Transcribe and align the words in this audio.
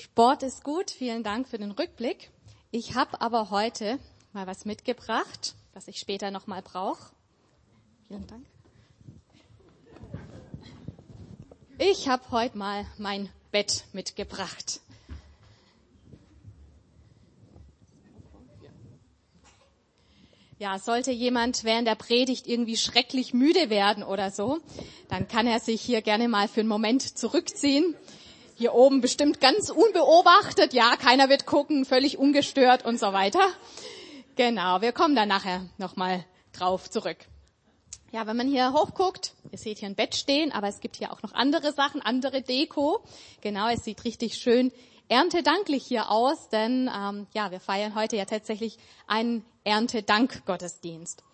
Sport 0.00 0.42
ist 0.42 0.62
gut. 0.62 0.90
Vielen 0.90 1.22
Dank 1.22 1.48
für 1.48 1.56
den 1.58 1.70
Rückblick. 1.70 2.30
Ich 2.70 2.94
habe 2.94 3.20
aber 3.22 3.50
heute 3.50 3.98
mal 4.34 4.46
was 4.46 4.66
mitgebracht, 4.66 5.54
was 5.72 5.88
ich 5.88 5.98
später 5.98 6.30
noch 6.30 6.46
mal 6.46 6.60
brauche. 6.60 7.12
Vielen 8.06 8.26
Dank. 8.26 8.44
Ich 11.78 12.08
habe 12.08 12.30
heute 12.30 12.58
mal 12.58 12.86
mein 12.98 13.30
Bett 13.52 13.84
mitgebracht. 13.92 14.80
Ja, 20.58 20.78
sollte 20.78 21.10
jemand 21.10 21.64
während 21.64 21.86
der 21.86 21.96
Predigt 21.96 22.46
irgendwie 22.46 22.78
schrecklich 22.78 23.34
müde 23.34 23.68
werden 23.68 24.02
oder 24.02 24.30
so, 24.30 24.58
dann 25.08 25.28
kann 25.28 25.46
er 25.46 25.60
sich 25.60 25.82
hier 25.82 26.00
gerne 26.00 26.28
mal 26.28 26.48
für 26.48 26.60
einen 26.60 26.68
Moment 26.68 27.02
zurückziehen. 27.18 27.94
Hier 28.58 28.72
oben 28.72 29.02
bestimmt 29.02 29.38
ganz 29.38 29.68
unbeobachtet, 29.68 30.72
ja, 30.72 30.96
keiner 30.96 31.28
wird 31.28 31.44
gucken, 31.44 31.84
völlig 31.84 32.16
ungestört 32.16 32.86
und 32.86 32.98
so 32.98 33.12
weiter. 33.12 33.40
Genau, 34.34 34.80
wir 34.80 34.92
kommen 34.92 35.14
dann 35.14 35.28
nachher 35.28 35.66
nochmal 35.76 36.24
drauf 36.54 36.88
zurück. 36.88 37.18
Ja, 38.12 38.26
wenn 38.26 38.38
man 38.38 38.48
hier 38.48 38.72
hochguckt, 38.72 39.34
ihr 39.52 39.58
seht 39.58 39.80
hier 39.80 39.88
ein 39.90 39.94
Bett 39.94 40.16
stehen, 40.16 40.52
aber 40.52 40.68
es 40.68 40.80
gibt 40.80 40.96
hier 40.96 41.12
auch 41.12 41.22
noch 41.22 41.34
andere 41.34 41.74
Sachen, 41.74 42.00
andere 42.00 42.40
Deko. 42.40 43.04
Genau, 43.42 43.68
es 43.68 43.84
sieht 43.84 44.02
richtig 44.06 44.38
schön 44.38 44.72
erntedanklich 45.08 45.84
hier 45.84 46.10
aus, 46.10 46.48
denn 46.48 46.90
ähm, 46.90 47.26
ja, 47.34 47.50
wir 47.50 47.60
feiern 47.60 47.94
heute 47.94 48.16
ja 48.16 48.24
tatsächlich 48.24 48.78
einen 49.06 49.44
Erntedank-Gottesdienst. 49.64 51.25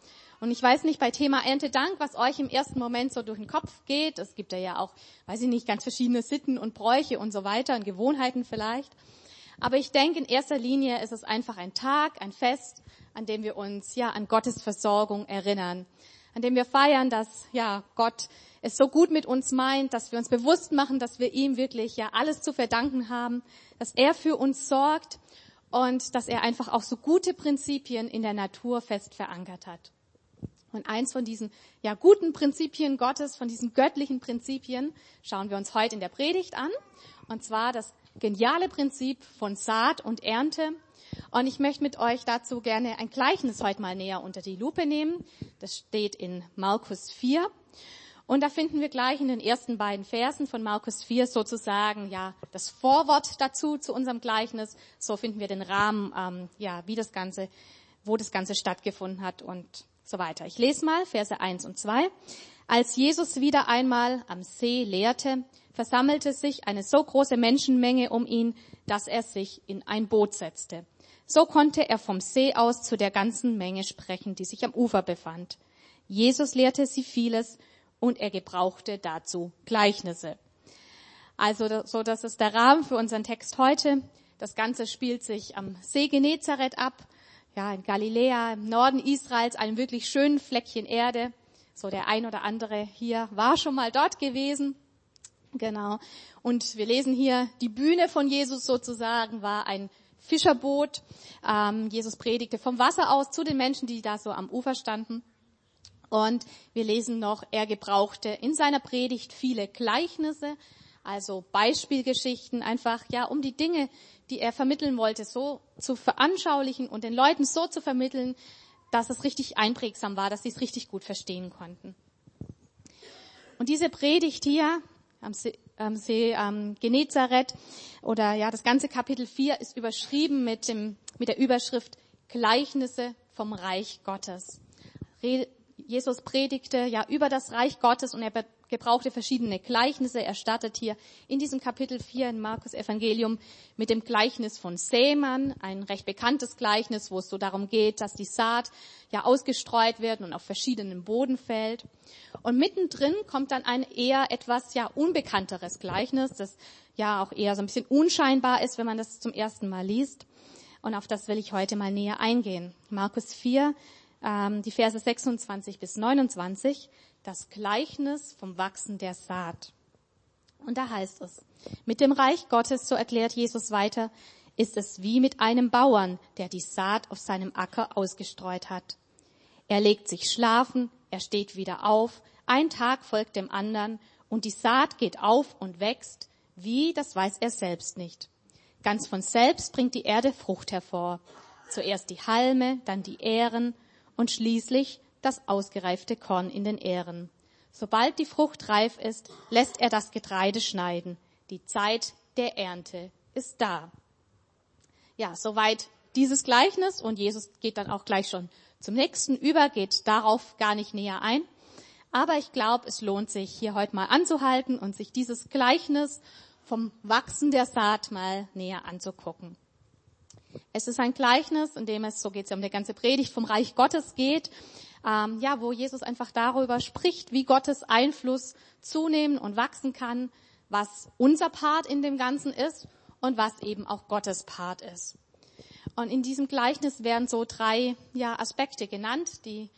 Und 0.42 0.51
ich 0.51 0.60
weiß 0.60 0.82
nicht 0.82 0.98
bei 0.98 1.12
Thema 1.12 1.46
Erntedank, 1.46 2.01
was 2.01 2.16
euch 2.16 2.41
im 2.41 2.48
ersten 2.48 2.80
Moment 2.80 3.12
so 3.12 3.23
durch 3.23 3.38
den 3.38 3.46
Kopf 3.46 3.70
geht. 3.87 4.19
Es 4.19 4.34
gibt 4.34 4.52
ja 4.52 4.80
auch, 4.80 4.92
weiß 5.27 5.41
ich 5.41 5.46
nicht, 5.46 5.68
ganz 5.68 5.84
verschiedene 5.84 6.20
Sitten 6.20 6.59
und 6.59 6.74
Bräuche 6.74 7.20
und 7.20 7.32
so 7.32 7.45
weiter 7.45 7.77
und 7.77 7.84
Gewohnheiten 7.84 8.45
vielleicht. 8.45 8.91
Aber 9.60 9.76
ich 9.76 9.93
denke, 9.93 10.18
in 10.18 10.24
erster 10.24 10.59
Linie 10.59 11.01
ist 11.01 11.12
es 11.12 11.23
einfach 11.23 11.59
ein 11.59 11.74
Tag, 11.74 12.21
ein 12.21 12.32
Fest, 12.32 12.82
an 13.15 13.24
dem 13.24 13.45
wir 13.45 13.57
uns 13.57 13.95
ja 13.95 14.10
an 14.10 14.26
Gottes 14.26 14.60
Versorgung 14.60 15.26
erinnern, 15.29 15.87
an 16.34 16.43
dem 16.43 16.56
wir 16.56 16.65
feiern, 16.65 17.09
dass 17.09 17.29
ja 17.52 17.84
Gott 17.95 18.29
es 18.62 18.77
so 18.77 18.88
gut 18.88 19.12
mit 19.12 19.27
uns 19.27 19.52
meint, 19.52 19.95
dass 19.95 20.10
wir 20.10 20.18
uns 20.18 20.29
bewusst 20.29 20.73
machen, 20.73 20.99
dass 20.99 21.21
wir 21.21 21.32
ihm 21.32 21.56
wirklich 21.56 21.96
ja 21.96 22.09
alles 22.15 22.43
zu 22.43 22.52
verdanken 22.52 23.09
haben, 23.09 23.45
dass 23.79 23.95
er 23.95 24.12
für 24.12 24.34
uns 24.34 24.68
sorgt 24.68 25.21
und 25.71 26.16
dass 26.16 26.27
er 26.27 26.43
einfach 26.43 26.66
auch 26.66 26.82
so 26.82 26.96
gute 26.96 27.32
Prinzipien 27.32 28.09
in 28.09 28.23
der 28.23 28.34
Natur 28.34 28.80
fest 28.80 29.15
verankert 29.15 29.68
hat. 29.68 29.93
Und 30.73 30.88
eins 30.88 31.12
von 31.12 31.24
diesen 31.24 31.52
ja 31.82 31.95
guten 31.95 32.32
Prinzipien 32.32 32.96
Gottes, 32.96 33.37
von 33.37 33.48
diesen 33.48 33.74
göttlichen 33.74 34.20
Prinzipien, 34.20 34.92
schauen 35.23 35.51
wir 35.51 35.56
uns 35.56 35.74
heute 35.74 35.95
in 35.95 36.01
der 36.01 36.09
Predigt 36.09 36.56
an. 36.56 36.70
Und 37.28 37.45
zwar 37.45 37.73
das 37.73 37.95
geniale 38.18 38.68
Prinzip 38.68 39.23
von 39.38 39.56
Saat 39.56 40.00
und 40.02 40.23
Ernte. 40.23 40.70
Und 41.30 41.46
ich 41.46 41.59
möchte 41.59 41.82
mit 41.82 41.98
euch 41.98 42.24
dazu 42.24 42.60
gerne 42.60 42.98
ein 42.98 43.10
Gleichnis 43.10 43.62
heute 43.62 43.82
mal 43.82 43.95
näher 43.95 44.23
unter 44.23 44.40
die 44.40 44.56
Lupe 44.56 44.87
nehmen. 44.87 45.24
Das 45.60 45.76
steht 45.76 46.15
in 46.15 46.43
Markus 46.56 47.10
4. 47.10 47.50
Und 48.26 48.40
da 48.40 48.48
finden 48.48 48.80
wir 48.80 48.88
gleich 48.88 49.20
in 49.20 49.28
den 49.28 49.40
ersten 49.40 49.76
beiden 49.76 50.04
Versen 50.04 50.46
von 50.46 50.62
Markus 50.62 51.02
4 51.04 51.26
sozusagen 51.26 52.10
ja 52.10 52.34
das 52.52 52.70
Vorwort 52.70 53.40
dazu 53.40 53.76
zu 53.78 53.93
unserem 53.93 54.20
Gleichnis. 54.20 54.76
So 54.98 55.16
finden 55.16 55.40
wir 55.40 55.48
den 55.48 55.62
Rahmen, 55.62 56.15
ähm, 56.16 56.48
ja, 56.56 56.82
wie 56.87 56.95
das 56.95 57.12
Ganze, 57.12 57.48
wo 58.04 58.16
das 58.16 58.30
Ganze 58.30 58.54
stattgefunden 58.54 59.23
hat 59.23 59.43
und 59.43 59.84
so 60.13 60.18
weiter. 60.18 60.46
Ich 60.46 60.59
lese 60.59 60.85
mal 60.85 61.05
Verse 61.07 61.41
1 61.41 61.65
und 61.65 61.79
2. 61.79 62.09
Als 62.68 62.96
Jesus 62.96 63.41
wieder 63.41 63.66
einmal 63.66 64.22
am 64.28 64.43
See 64.43 64.84
lehrte, 64.84 65.43
versammelte 65.72 66.32
sich 66.34 66.69
eine 66.69 66.82
so 66.82 67.03
große 67.03 67.37
Menschenmenge 67.37 68.10
um 68.10 68.27
ihn, 68.27 68.55
dass 68.87 69.09
er 69.09 69.22
sich 69.22 69.62
in 69.66 69.83
ein 69.87 70.09
Boot 70.09 70.34
setzte. 70.34 70.84
So 71.27 71.47
konnte 71.47 71.88
er 71.88 71.99
vom 71.99 72.21
See 72.21 72.55
aus 72.55 72.83
zu 72.83 72.97
der 72.97 73.10
ganzen 73.10 73.56
Menge 73.56 73.84
sprechen, 73.84 74.34
die 74.34 74.45
sich 74.45 74.65
am 74.65 74.75
Ufer 74.75 75.03
befand. 75.03 75.56
Jesus 76.09 76.55
lehrte 76.55 76.87
sie 76.87 77.03
vieles 77.03 77.59
und 77.99 78.21
er 78.21 78.31
gebrauchte 78.31 78.99
dazu 78.99 79.50
Gleichnisse. 79.65 80.37
Also 81.39 81.87
so, 81.87 82.03
das 82.03 82.23
ist 82.23 82.41
der 82.41 82.53
Rahmen 82.53 82.84
für 82.84 82.97
unseren 82.97 83.25
Text 83.25 83.56
heute. 83.56 84.03
Das 84.39 84.55
Ganze 84.55 84.87
spielt 84.87 85.23
sich 85.23 85.56
am 85.56 85.75
See 85.81 86.09
Genezareth 86.09 86.77
ab, 86.77 87.06
ja 87.55 87.73
in 87.73 87.83
Galiläa, 87.83 88.55
im 88.55 88.69
Norden 88.69 88.99
Israels, 88.99 89.57
einem 89.57 89.77
wirklich 89.77 90.09
schönen 90.09 90.39
Fleckchen 90.39 90.87
Erde. 90.87 91.33
So 91.75 91.91
der 91.91 92.07
ein 92.09 92.27
oder 92.27 92.43
andere 92.43 92.87
hier 92.95 93.29
war 93.33 93.57
schon 93.57 93.75
mal 93.75 93.91
dort 93.91 94.19
gewesen. 94.19 94.75
Genau. 95.55 95.99
Und 96.43 96.77
wir 96.77 96.87
lesen 96.87 97.15
hier, 97.15 97.49
die 97.61 97.69
Bühne 97.69 98.09
von 98.09 98.29
Jesus 98.29 98.65
sozusagen 98.65 99.43
war 99.43 99.67
ein 99.67 99.91
Fischerboot. 100.19 101.03
Ähm, 101.47 101.89
Jesus 101.89 102.17
predigte 102.17 102.59
vom 102.59 102.79
Wasser 102.79 103.11
aus 103.12 103.31
zu 103.31 103.45
den 103.45 103.57
Menschen, 103.57 103.87
die 103.87 104.03
da 104.03 104.19
so 104.19 104.31
am 104.31 104.49
Ufer 104.49 104.75
standen. 104.75 105.23
Und 106.09 106.45
wir 106.73 106.85
lesen 106.85 107.19
noch, 107.19 107.43
er 107.51 107.67
gebrauchte 107.67 108.29
in 108.29 108.55
seiner 108.55 108.81
Predigt 108.81 109.33
viele 109.33 109.67
Gleichnisse, 109.67 110.57
also 111.03 111.45
Beispielgeschichten, 111.53 112.62
einfach 112.62 113.03
ja, 113.11 113.25
um 113.25 113.43
die 113.43 113.57
Dinge, 113.57 113.89
die 114.31 114.41
er 114.41 114.53
vermitteln 114.53 114.97
wollte, 114.97 115.25
so 115.25 115.60
zu 115.78 115.97
veranschaulichen 115.97 116.88
und 116.88 117.05
den 117.05 117.15
Leuten 117.15 117.44
so 117.44 117.66
zu 117.66 117.81
vermitteln, 117.81 118.34
dass 118.91 119.10
es 119.10 119.25
richtig 119.25 119.59
einprägsam 119.59 120.16
war, 120.16 120.31
dass 120.31 120.43
sie 120.43 120.50
es 120.50 120.60
richtig 120.60 120.88
gut 120.88 121.05
verstehen 121.05 121.50
konnten. 121.50 121.94
Und 123.59 123.69
diese 123.69 123.88
Predigt 123.88 124.44
hier 124.44 124.82
am 125.21 125.34
See, 125.34 125.59
am 125.77 125.97
See 125.97 126.32
ähm, 126.32 126.75
Genezareth 126.81 127.55
oder 128.03 128.34
ja, 128.34 128.50
das 128.50 128.65
ganze 128.65 128.88
Kapitel 128.88 129.27
4 129.27 129.61
ist 129.61 129.77
überschrieben 129.77 130.44
mit 130.44 130.69
dem 130.69 130.97
mit 131.19 131.28
der 131.28 131.38
Überschrift 131.38 131.97
Gleichnisse 132.28 133.15
vom 133.32 133.53
Reich 133.53 134.00
Gottes. 134.05 134.61
Jesus 135.77 136.22
predigte 136.22 136.78
ja 136.78 137.06
über 137.09 137.28
das 137.28 137.53
Reich 137.53 137.78
Gottes 137.78 138.15
und 138.15 138.22
er 138.22 138.31
gebrauchte 138.72 139.10
verschiedene 139.10 139.59
Gleichnisse. 139.59 140.25
Er 140.25 140.34
startet 140.34 140.78
hier 140.78 140.97
in 141.28 141.38
diesem 141.38 141.60
Kapitel 141.60 142.00
4 142.00 142.31
in 142.31 142.41
Markus 142.41 142.72
Evangelium 142.72 143.38
mit 143.77 143.91
dem 143.91 144.03
Gleichnis 144.03 144.59
von 144.59 144.78
Sämann, 144.78 145.55
ein 145.60 145.83
recht 145.83 146.06
bekanntes 146.06 146.56
Gleichnis, 146.56 147.11
wo 147.11 147.19
es 147.19 147.28
so 147.28 147.37
darum 147.37 147.69
geht, 147.69 148.00
dass 148.00 148.15
die 148.15 148.25
Saat 148.25 148.71
ja 149.11 149.25
ausgestreut 149.25 150.00
wird 150.00 150.22
und 150.22 150.32
auf 150.32 150.41
verschiedenen 150.41 151.05
Boden 151.05 151.37
fällt. 151.37 151.84
Und 152.43 152.56
mittendrin 152.56 153.15
kommt 153.27 153.53
dann 153.53 153.66
ein 153.66 153.82
eher 153.82 154.27
etwas 154.31 154.72
ja 154.72 154.87
unbekannteres 154.94 155.78
Gleichnis, 155.78 156.31
das 156.31 156.56
ja 156.97 157.22
auch 157.22 157.32
eher 157.32 157.55
so 157.55 157.62
ein 157.62 157.66
bisschen 157.66 157.87
unscheinbar 157.87 158.62
ist, 158.62 158.78
wenn 158.78 158.87
man 158.87 158.97
das 158.97 159.21
zum 159.21 159.34
ersten 159.34 159.69
Mal 159.69 159.87
liest. 159.87 160.27
Und 160.81 160.94
auf 160.94 161.06
das 161.06 161.28
will 161.28 161.37
ich 161.37 161.53
heute 161.53 161.77
mal 161.77 161.93
näher 161.93 162.21
eingehen. 162.21 162.72
Markus 162.88 163.34
4, 163.34 163.75
ähm, 164.25 164.62
die 164.62 164.71
Verse 164.71 164.99
26 164.99 165.78
bis 165.78 165.97
29, 165.97 166.88
das 167.22 167.49
Gleichnis 167.50 168.34
vom 168.38 168.59
Wachsen 168.59 168.99
der 168.99 169.15
Saat. 169.15 169.72
Und 170.59 170.78
da 170.78 170.88
heißt 170.88 171.22
es, 171.22 171.44
mit 171.84 172.00
dem 172.00 172.12
Reich 172.12 172.49
Gottes, 172.49 172.88
so 172.88 172.94
erklärt 172.94 173.33
Jesus 173.33 173.71
weiter, 173.71 174.10
ist 174.56 174.77
es 174.77 175.03
wie 175.03 175.21
mit 175.21 175.41
einem 175.41 175.71
Bauern, 175.71 176.19
der 176.37 176.49
die 176.49 176.61
Saat 176.61 177.11
auf 177.11 177.19
seinem 177.19 177.53
Acker 177.55 177.97
ausgestreut 177.97 178.71
hat. 178.71 178.97
Er 179.69 179.81
legt 179.81 180.09
sich 180.09 180.31
schlafen, 180.31 180.91
er 181.11 181.21
steht 181.21 181.56
wieder 181.56 181.84
auf, 181.84 182.22
ein 182.47 182.71
Tag 182.71 183.05
folgt 183.05 183.37
dem 183.37 183.50
anderen 183.50 183.99
und 184.28 184.44
die 184.44 184.50
Saat 184.50 184.99
geht 184.99 185.21
auf 185.21 185.56
und 185.61 185.81
wächst, 185.81 186.28
wie, 186.56 186.93
das 186.93 187.15
weiß 187.16 187.38
er 187.41 187.50
selbst 187.50 187.97
nicht. 187.97 188.28
Ganz 188.82 189.06
von 189.06 189.22
selbst 189.22 189.72
bringt 189.72 189.94
die 189.94 190.03
Erde 190.03 190.32
Frucht 190.32 190.72
hervor. 190.72 191.21
Zuerst 191.71 192.11
die 192.11 192.21
Halme, 192.21 192.81
dann 192.84 193.03
die 193.03 193.21
Ähren 193.21 193.75
und 194.16 194.31
schließlich 194.31 195.00
das 195.22 195.47
ausgereifte 195.49 196.16
Korn 196.16 196.50
in 196.50 196.65
den 196.65 196.78
Ähren. 196.78 197.31
Sobald 197.71 198.19
die 198.19 198.27
Frucht 198.27 198.69
reif 198.69 198.99
ist, 198.99 199.31
lässt 199.50 199.81
er 199.81 199.88
das 199.88 200.10
Getreide 200.10 200.60
schneiden. 200.60 201.16
Die 201.50 201.64
Zeit 201.64 202.12
der 202.37 202.58
Ernte 202.58 203.11
ist 203.35 203.61
da. 203.61 203.91
Ja, 205.17 205.35
soweit 205.37 205.88
dieses 206.17 206.44
Gleichnis 206.44 207.00
und 207.00 207.19
Jesus 207.19 207.50
geht 207.61 207.79
dann 207.79 207.91
auch 207.91 208.05
gleich 208.05 208.29
schon 208.29 208.50
zum 208.81 208.94
nächsten 208.94 209.37
über, 209.37 209.69
geht 209.70 210.06
darauf 210.06 210.56
gar 210.58 210.75
nicht 210.75 210.93
näher 210.93 211.23
ein. 211.23 211.43
Aber 212.11 212.37
ich 212.37 212.52
glaube, 212.52 212.87
es 212.87 213.00
lohnt 213.00 213.31
sich, 213.31 213.50
hier 213.50 213.75
heute 213.75 213.97
mal 213.97 214.06
anzuhalten 214.06 214.79
und 214.79 214.94
sich 214.94 215.12
dieses 215.12 215.49
Gleichnis 215.49 216.20
vom 216.64 216.93
Wachsen 217.02 217.50
der 217.50 217.64
Saat 217.64 218.11
mal 218.11 218.49
näher 218.55 218.85
anzugucken. 218.85 219.56
Es 220.75 220.88
ist 220.88 221.00
ein 221.00 221.14
Gleichnis, 221.14 221.76
in 221.76 221.87
dem 221.87 222.05
es, 222.05 222.20
so 222.20 222.31
geht 222.31 222.44
es 222.44 222.50
ja 222.50 222.56
um 222.56 222.62
die 222.62 222.69
ganze 222.69 222.93
Predigt, 222.93 223.32
vom 223.32 223.44
Reich 223.44 223.75
Gottes 223.75 224.14
geht, 224.14 224.50
ähm, 225.04 225.38
ja, 225.40 225.60
wo 225.60 225.72
Jesus 225.72 226.02
einfach 226.02 226.31
darüber 226.31 226.81
spricht, 226.81 227.32
wie 227.32 227.44
Gottes 227.44 227.82
Einfluss 227.82 228.54
zunehmen 228.81 229.38
und 229.38 229.56
wachsen 229.56 229.93
kann, 229.93 230.31
was 230.69 231.08
unser 231.19 231.50
Part 231.50 231.87
in 231.87 232.02
dem 232.02 232.16
Ganzen 232.19 232.52
ist 232.52 232.88
und 233.20 233.37
was 233.37 233.60
eben 233.62 233.87
auch 233.87 234.08
Gottes 234.08 234.44
Part 234.44 234.82
ist. 234.82 235.19
Und 235.96 236.10
in 236.10 236.22
diesem 236.22 236.49
Gleichnis 236.49 237.02
werden 237.04 237.28
so 237.28 237.44
drei 237.46 237.96
ja, 238.14 238.38
Aspekte 238.38 238.87
genannt, 238.87 239.44
die 239.44 239.69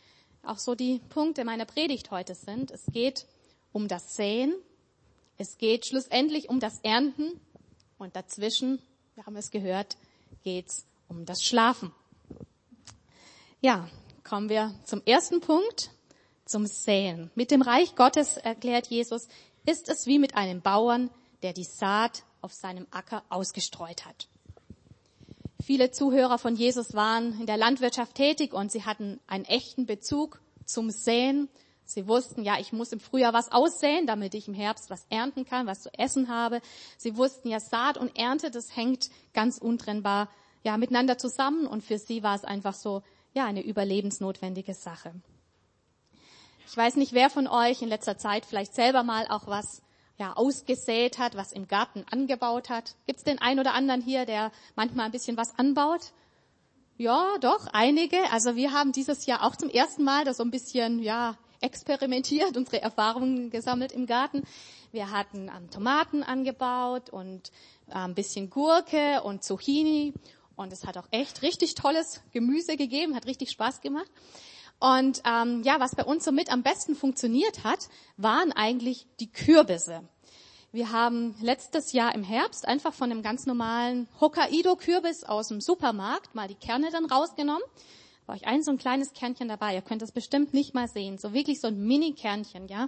auch 0.43 0.59
so 0.59 0.75
die 0.75 0.99
Punkte 1.09 1.43
meiner 1.43 1.65
Predigt 1.65 2.11
heute 2.11 2.35
sind. 2.35 2.71
Es 2.71 2.85
geht 2.85 3.25
um 3.73 3.87
das 3.87 4.15
Säen, 4.15 4.53
es 5.37 5.57
geht 5.57 5.85
schlussendlich 5.85 6.49
um 6.49 6.59
das 6.59 6.79
Ernten 6.79 7.39
Und 7.97 8.15
dazwischen, 8.15 8.81
wir 9.15 9.25
haben 9.25 9.35
es 9.37 9.51
gehört, 9.51 9.97
geht's 10.43 10.85
um 11.07 11.25
das 11.25 11.43
Schlafen. 11.43 11.91
Ja, 13.61 13.87
kommen 14.25 14.49
wir 14.49 14.73
zum 14.83 15.01
ersten 15.05 15.39
Punkt, 15.39 15.91
zum 16.45 16.65
Säen. 16.65 17.31
Mit 17.35 17.51
dem 17.51 17.61
Reich 17.61 17.95
Gottes, 17.95 18.37
erklärt 18.37 18.87
Jesus, 18.87 19.27
ist 19.65 19.87
es 19.87 20.07
wie 20.07 20.19
mit 20.19 20.35
einem 20.35 20.61
Bauern, 20.61 21.09
der 21.43 21.53
die 21.53 21.63
Saat 21.63 22.23
auf 22.41 22.51
seinem 22.51 22.87
Acker 22.91 23.23
ausgestreut 23.29 24.05
hat. 24.05 24.27
Viele 25.63 25.91
Zuhörer 25.91 26.37
von 26.37 26.55
Jesus 26.55 26.93
waren 26.93 27.39
in 27.39 27.45
der 27.45 27.57
Landwirtschaft 27.57 28.15
tätig 28.15 28.53
und 28.53 28.71
sie 28.71 28.83
hatten 28.83 29.19
einen 29.27 29.45
echten 29.45 29.85
Bezug 29.85 30.41
zum 30.65 30.89
Säen. 30.89 31.47
Sie 31.83 32.07
wussten, 32.07 32.43
ja, 32.43 32.59
ich 32.59 32.73
muss 32.73 32.91
im 32.91 32.99
Frühjahr 32.99 33.33
was 33.33 33.51
aussäen, 33.51 34.07
damit 34.07 34.33
ich 34.33 34.47
im 34.47 34.53
Herbst 34.55 34.89
was 34.89 35.05
ernten 35.09 35.45
kann, 35.45 35.67
was 35.67 35.83
zu 35.83 35.93
essen 35.93 36.29
habe. 36.29 36.61
Sie 36.97 37.15
wussten 37.15 37.47
ja, 37.49 37.59
Saat 37.59 37.97
und 37.97 38.17
Ernte, 38.17 38.49
das 38.49 38.75
hängt 38.75 39.09
ganz 39.33 39.59
untrennbar 39.59 40.29
ja, 40.63 40.77
miteinander 40.77 41.19
zusammen 41.19 41.67
und 41.67 41.83
für 41.83 41.99
sie 41.99 42.23
war 42.23 42.35
es 42.35 42.43
einfach 42.43 42.73
so, 42.73 43.03
ja, 43.35 43.45
eine 43.45 43.61
überlebensnotwendige 43.61 44.73
Sache. 44.73 45.13
Ich 46.65 46.75
weiß 46.75 46.95
nicht, 46.95 47.13
wer 47.13 47.29
von 47.29 47.47
euch 47.47 47.81
in 47.81 47.89
letzter 47.89 48.17
Zeit 48.17 48.45
vielleicht 48.45 48.73
selber 48.73 49.03
mal 49.03 49.27
auch 49.29 49.45
was 49.45 49.83
ja, 50.17 50.33
ausgesät 50.33 51.19
hat, 51.19 51.35
was 51.35 51.51
im 51.51 51.67
Garten 51.67 52.05
angebaut 52.09 52.69
hat. 52.69 52.95
Gibt 53.05 53.19
es 53.19 53.25
den 53.25 53.39
einen 53.39 53.59
oder 53.59 53.73
anderen 53.73 54.01
hier, 54.01 54.25
der 54.25 54.51
manchmal 54.75 55.05
ein 55.05 55.11
bisschen 55.11 55.37
was 55.37 55.59
anbaut? 55.59 56.13
Ja, 56.97 57.37
doch, 57.41 57.67
einige. 57.73 58.17
Also 58.31 58.55
wir 58.55 58.71
haben 58.71 58.93
dieses 58.93 59.25
Jahr 59.25 59.43
auch 59.43 59.57
zum 59.57 59.69
ersten 59.69 60.03
Mal 60.03 60.23
da 60.23 60.33
so 60.33 60.43
ein 60.43 60.51
bisschen, 60.51 60.99
ja, 60.99 61.37
experimentiert, 61.59 62.55
unsere 62.57 62.81
Erfahrungen 62.81 63.49
gesammelt 63.49 63.91
im 63.91 64.05
Garten. 64.05 64.43
Wir 64.91 65.11
hatten 65.11 65.49
ähm, 65.49 65.69
Tomaten 65.69 66.23
angebaut 66.23 67.09
und 67.09 67.51
äh, 67.89 67.95
ein 67.95 68.15
bisschen 68.15 68.49
Gurke 68.49 69.21
und 69.23 69.43
Zucchini 69.43 70.13
und 70.55 70.71
es 70.73 70.85
hat 70.85 70.97
auch 70.97 71.07
echt 71.11 71.41
richtig 71.41 71.75
tolles 71.75 72.21
Gemüse 72.31 72.77
gegeben, 72.77 73.15
hat 73.15 73.25
richtig 73.25 73.51
Spaß 73.51 73.81
gemacht. 73.81 74.09
Und 74.79 75.21
ähm, 75.25 75.63
ja, 75.63 75.79
was 75.79 75.95
bei 75.95 76.03
uns 76.03 76.25
so 76.25 76.31
mit 76.31 76.51
am 76.51 76.63
besten 76.63 76.95
funktioniert 76.95 77.63
hat, 77.63 77.87
waren 78.17 78.51
eigentlich 78.51 79.07
die 79.19 79.31
Kürbisse. 79.31 80.07
Wir 80.71 80.91
haben 80.91 81.35
letztes 81.39 81.93
Jahr 81.93 82.13
im 82.13 82.23
Herbst 82.23 82.67
einfach 82.67 82.93
von 82.93 83.09
einem 83.09 83.23
ganz 83.23 83.45
normalen 83.45 84.09
Hokkaido-Kürbis 84.19 85.23
aus 85.23 85.47
dem 85.47 85.61
Supermarkt 85.61 86.35
mal 86.35 86.49
die 86.49 86.55
Kerne 86.55 86.89
dann 86.91 87.05
rausgenommen. 87.05 87.63
War 88.25 88.35
euch 88.35 88.45
ein 88.45 88.61
so 88.63 88.71
ein 88.71 88.77
kleines 88.77 89.13
Kernchen 89.13 89.47
dabei. 89.47 89.75
Ihr 89.75 89.81
könnt 89.81 90.01
das 90.01 90.11
bestimmt 90.11 90.53
nicht 90.53 90.73
mal 90.73 90.89
sehen. 90.89 91.17
So 91.17 91.33
wirklich 91.33 91.61
so 91.61 91.67
ein 91.67 91.79
Mini-Kernchen, 91.85 92.67
ja. 92.67 92.87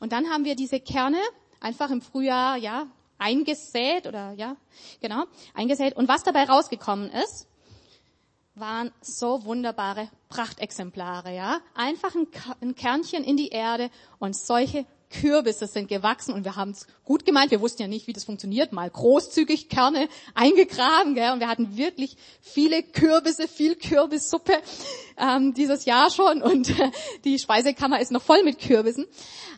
Und 0.00 0.12
dann 0.12 0.30
haben 0.30 0.46
wir 0.46 0.54
diese 0.56 0.80
Kerne 0.80 1.18
einfach 1.60 1.90
im 1.90 2.00
Frühjahr, 2.00 2.56
ja, 2.56 2.86
eingesät 3.18 4.06
oder 4.06 4.32
ja, 4.32 4.56
genau, 5.00 5.24
eingesät. 5.54 5.96
Und 5.96 6.08
was 6.08 6.22
dabei 6.22 6.44
rausgekommen 6.44 7.10
ist, 7.10 7.46
waren 8.54 8.90
so 9.00 9.44
wunderbare 9.44 10.08
Prachtexemplare, 10.28 11.34
ja. 11.34 11.60
Einfach 11.74 12.14
ein, 12.14 12.74
Kernchen 12.74 13.24
in 13.24 13.36
die 13.36 13.48
Erde 13.48 13.90
und 14.18 14.36
solche 14.36 14.86
Kürbisse 15.10 15.66
sind 15.66 15.88
gewachsen 15.88 16.34
und 16.34 16.44
wir 16.44 16.56
haben 16.56 16.70
es 16.70 16.86
gut 17.04 17.24
gemeint. 17.24 17.50
Wir 17.50 17.60
wussten 17.60 17.82
ja 17.82 17.88
nicht, 17.88 18.06
wie 18.06 18.12
das 18.12 18.24
funktioniert. 18.24 18.72
Mal 18.72 18.90
großzügig 18.90 19.68
Kerne 19.68 20.08
eingegraben, 20.34 21.14
gell? 21.14 21.32
und 21.32 21.40
wir 21.40 21.48
hatten 21.48 21.76
wirklich 21.76 22.16
viele 22.40 22.82
Kürbisse, 22.82 23.48
viel 23.48 23.76
Kürbissuppe 23.76 24.52
ähm, 25.16 25.54
dieses 25.54 25.84
Jahr 25.84 26.10
schon 26.10 26.42
und 26.42 26.72
die 27.24 27.38
Speisekammer 27.38 28.00
ist 28.00 28.12
noch 28.12 28.22
voll 28.22 28.42
mit 28.42 28.58
Kürbissen. 28.58 29.06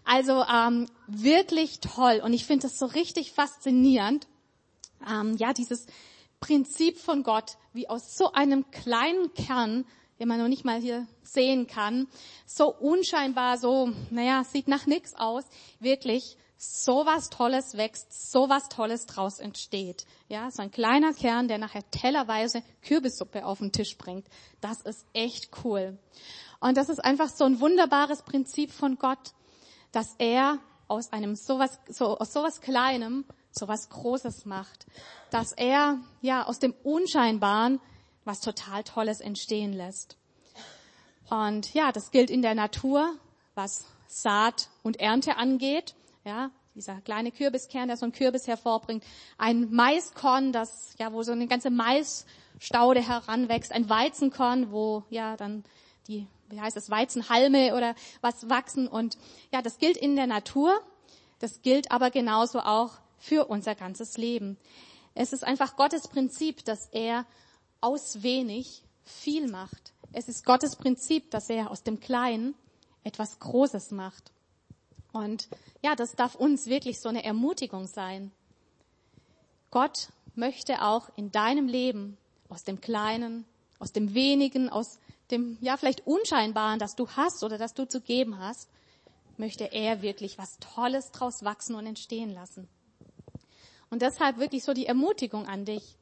Also 0.04 0.44
ähm, 0.44 0.86
wirklich 1.06 1.80
toll 1.80 2.20
und 2.24 2.32
ich 2.32 2.46
finde 2.46 2.62
das 2.62 2.78
so 2.78 2.86
richtig 2.86 3.32
faszinierend. 3.32 4.26
Ähm, 5.08 5.36
ja, 5.36 5.52
dieses 5.52 5.86
Prinzip 6.40 6.98
von 6.98 7.22
Gott, 7.22 7.56
wie 7.72 7.88
aus 7.88 8.16
so 8.16 8.32
einem 8.32 8.70
kleinen 8.70 9.34
Kern 9.34 9.84
den 10.20 10.28
man 10.28 10.38
noch 10.38 10.48
nicht 10.48 10.64
mal 10.64 10.78
hier 10.78 11.06
sehen 11.22 11.66
kann, 11.66 12.06
so 12.46 12.72
unscheinbar, 12.72 13.58
so, 13.58 13.90
naja, 14.10 14.44
sieht 14.44 14.68
nach 14.68 14.86
nichts 14.86 15.14
aus, 15.16 15.44
wirklich 15.80 16.36
so 16.62 17.06
was 17.06 17.30
Tolles 17.30 17.78
wächst, 17.78 18.30
so 18.30 18.50
was 18.50 18.68
Tolles 18.68 19.06
draus 19.06 19.38
entsteht. 19.38 20.04
Ja, 20.28 20.50
so 20.50 20.60
ein 20.60 20.70
kleiner 20.70 21.14
Kern, 21.14 21.48
der 21.48 21.56
nachher 21.56 21.90
tellerweise 21.90 22.62
Kürbissuppe 22.82 23.46
auf 23.46 23.60
den 23.60 23.72
Tisch 23.72 23.96
bringt. 23.96 24.26
Das 24.60 24.82
ist 24.82 25.06
echt 25.14 25.48
cool. 25.64 25.98
Und 26.60 26.76
das 26.76 26.90
ist 26.90 27.02
einfach 27.02 27.30
so 27.30 27.44
ein 27.44 27.60
wunderbares 27.60 28.22
Prinzip 28.22 28.72
von 28.72 28.98
Gott, 28.98 29.32
dass 29.92 30.14
er 30.18 30.58
aus 30.86 31.12
einem 31.14 31.34
sowas, 31.34 31.80
so, 31.88 32.18
aus 32.18 32.34
sowas 32.34 32.60
Kleinem 32.60 33.24
sowas 33.52 33.88
Großes 33.88 34.44
macht. 34.44 34.86
Dass 35.30 35.52
er, 35.52 35.98
ja, 36.20 36.44
aus 36.44 36.58
dem 36.58 36.74
Unscheinbaren 36.84 37.80
was 38.30 38.40
total 38.40 38.84
Tolles 38.84 39.20
entstehen 39.20 39.72
lässt. 39.72 40.16
Und 41.30 41.74
ja, 41.74 41.90
das 41.90 42.12
gilt 42.12 42.30
in 42.30 42.42
der 42.42 42.54
Natur, 42.54 43.12
was 43.56 43.86
Saat 44.06 44.68
und 44.84 45.00
Ernte 45.00 45.36
angeht. 45.36 45.96
Ja, 46.24 46.52
dieser 46.76 47.00
kleine 47.00 47.32
Kürbiskern, 47.32 47.88
der 47.88 47.96
so 47.96 48.04
einen 48.04 48.12
Kürbis 48.12 48.46
hervorbringt. 48.46 49.02
Ein 49.36 49.72
Maiskorn, 49.72 50.52
das, 50.52 50.94
ja, 51.00 51.12
wo 51.12 51.24
so 51.24 51.32
eine 51.32 51.48
ganze 51.48 51.70
Maisstaude 51.70 53.00
heranwächst. 53.00 53.72
Ein 53.72 53.88
Weizenkorn, 53.88 54.70
wo, 54.70 55.02
ja, 55.10 55.36
dann 55.36 55.64
die, 56.06 56.28
wie 56.50 56.60
heißt 56.60 56.76
es, 56.76 56.88
Weizenhalme 56.88 57.74
oder 57.74 57.96
was 58.20 58.48
wachsen. 58.48 58.86
Und 58.86 59.18
ja, 59.52 59.60
das 59.60 59.78
gilt 59.78 59.96
in 59.96 60.14
der 60.14 60.28
Natur. 60.28 60.80
Das 61.40 61.62
gilt 61.62 61.90
aber 61.90 62.12
genauso 62.12 62.60
auch 62.60 62.92
für 63.18 63.46
unser 63.46 63.74
ganzes 63.74 64.16
Leben. 64.16 64.56
Es 65.14 65.32
ist 65.32 65.42
einfach 65.42 65.74
Gottes 65.74 66.06
Prinzip, 66.06 66.64
dass 66.64 66.86
er 66.92 67.26
aus 67.80 68.22
wenig 68.22 68.82
viel 69.04 69.48
macht. 69.50 69.92
Es 70.12 70.28
ist 70.28 70.44
Gottes 70.44 70.76
Prinzip, 70.76 71.30
dass 71.30 71.48
er 71.48 71.70
aus 71.70 71.82
dem 71.82 72.00
Kleinen 72.00 72.54
etwas 73.04 73.38
Großes 73.38 73.90
macht. 73.92 74.32
Und 75.12 75.48
ja, 75.82 75.96
das 75.96 76.12
darf 76.12 76.34
uns 76.34 76.66
wirklich 76.66 77.00
so 77.00 77.08
eine 77.08 77.24
Ermutigung 77.24 77.86
sein. 77.86 78.32
Gott 79.70 80.08
möchte 80.34 80.82
auch 80.82 81.08
in 81.16 81.30
deinem 81.30 81.68
Leben 81.68 82.16
aus 82.48 82.64
dem 82.64 82.80
Kleinen, 82.80 83.44
aus 83.78 83.92
dem 83.92 84.14
Wenigen, 84.14 84.68
aus 84.68 84.98
dem, 85.30 85.58
ja, 85.60 85.76
vielleicht 85.76 86.06
Unscheinbaren, 86.06 86.78
das 86.78 86.96
du 86.96 87.08
hast 87.08 87.44
oder 87.44 87.56
das 87.56 87.74
du 87.74 87.86
zu 87.86 88.00
geben 88.00 88.38
hast, 88.38 88.68
möchte 89.36 89.72
er 89.72 90.02
wirklich 90.02 90.38
was 90.38 90.58
Tolles 90.58 91.12
draus 91.12 91.44
wachsen 91.44 91.74
und 91.74 91.86
entstehen 91.86 92.30
lassen. 92.30 92.68
Und 93.90 94.02
deshalb 94.02 94.38
wirklich 94.38 94.64
so 94.64 94.72
die 94.72 94.86
Ermutigung 94.86 95.46
an 95.46 95.64
dich. 95.64 95.96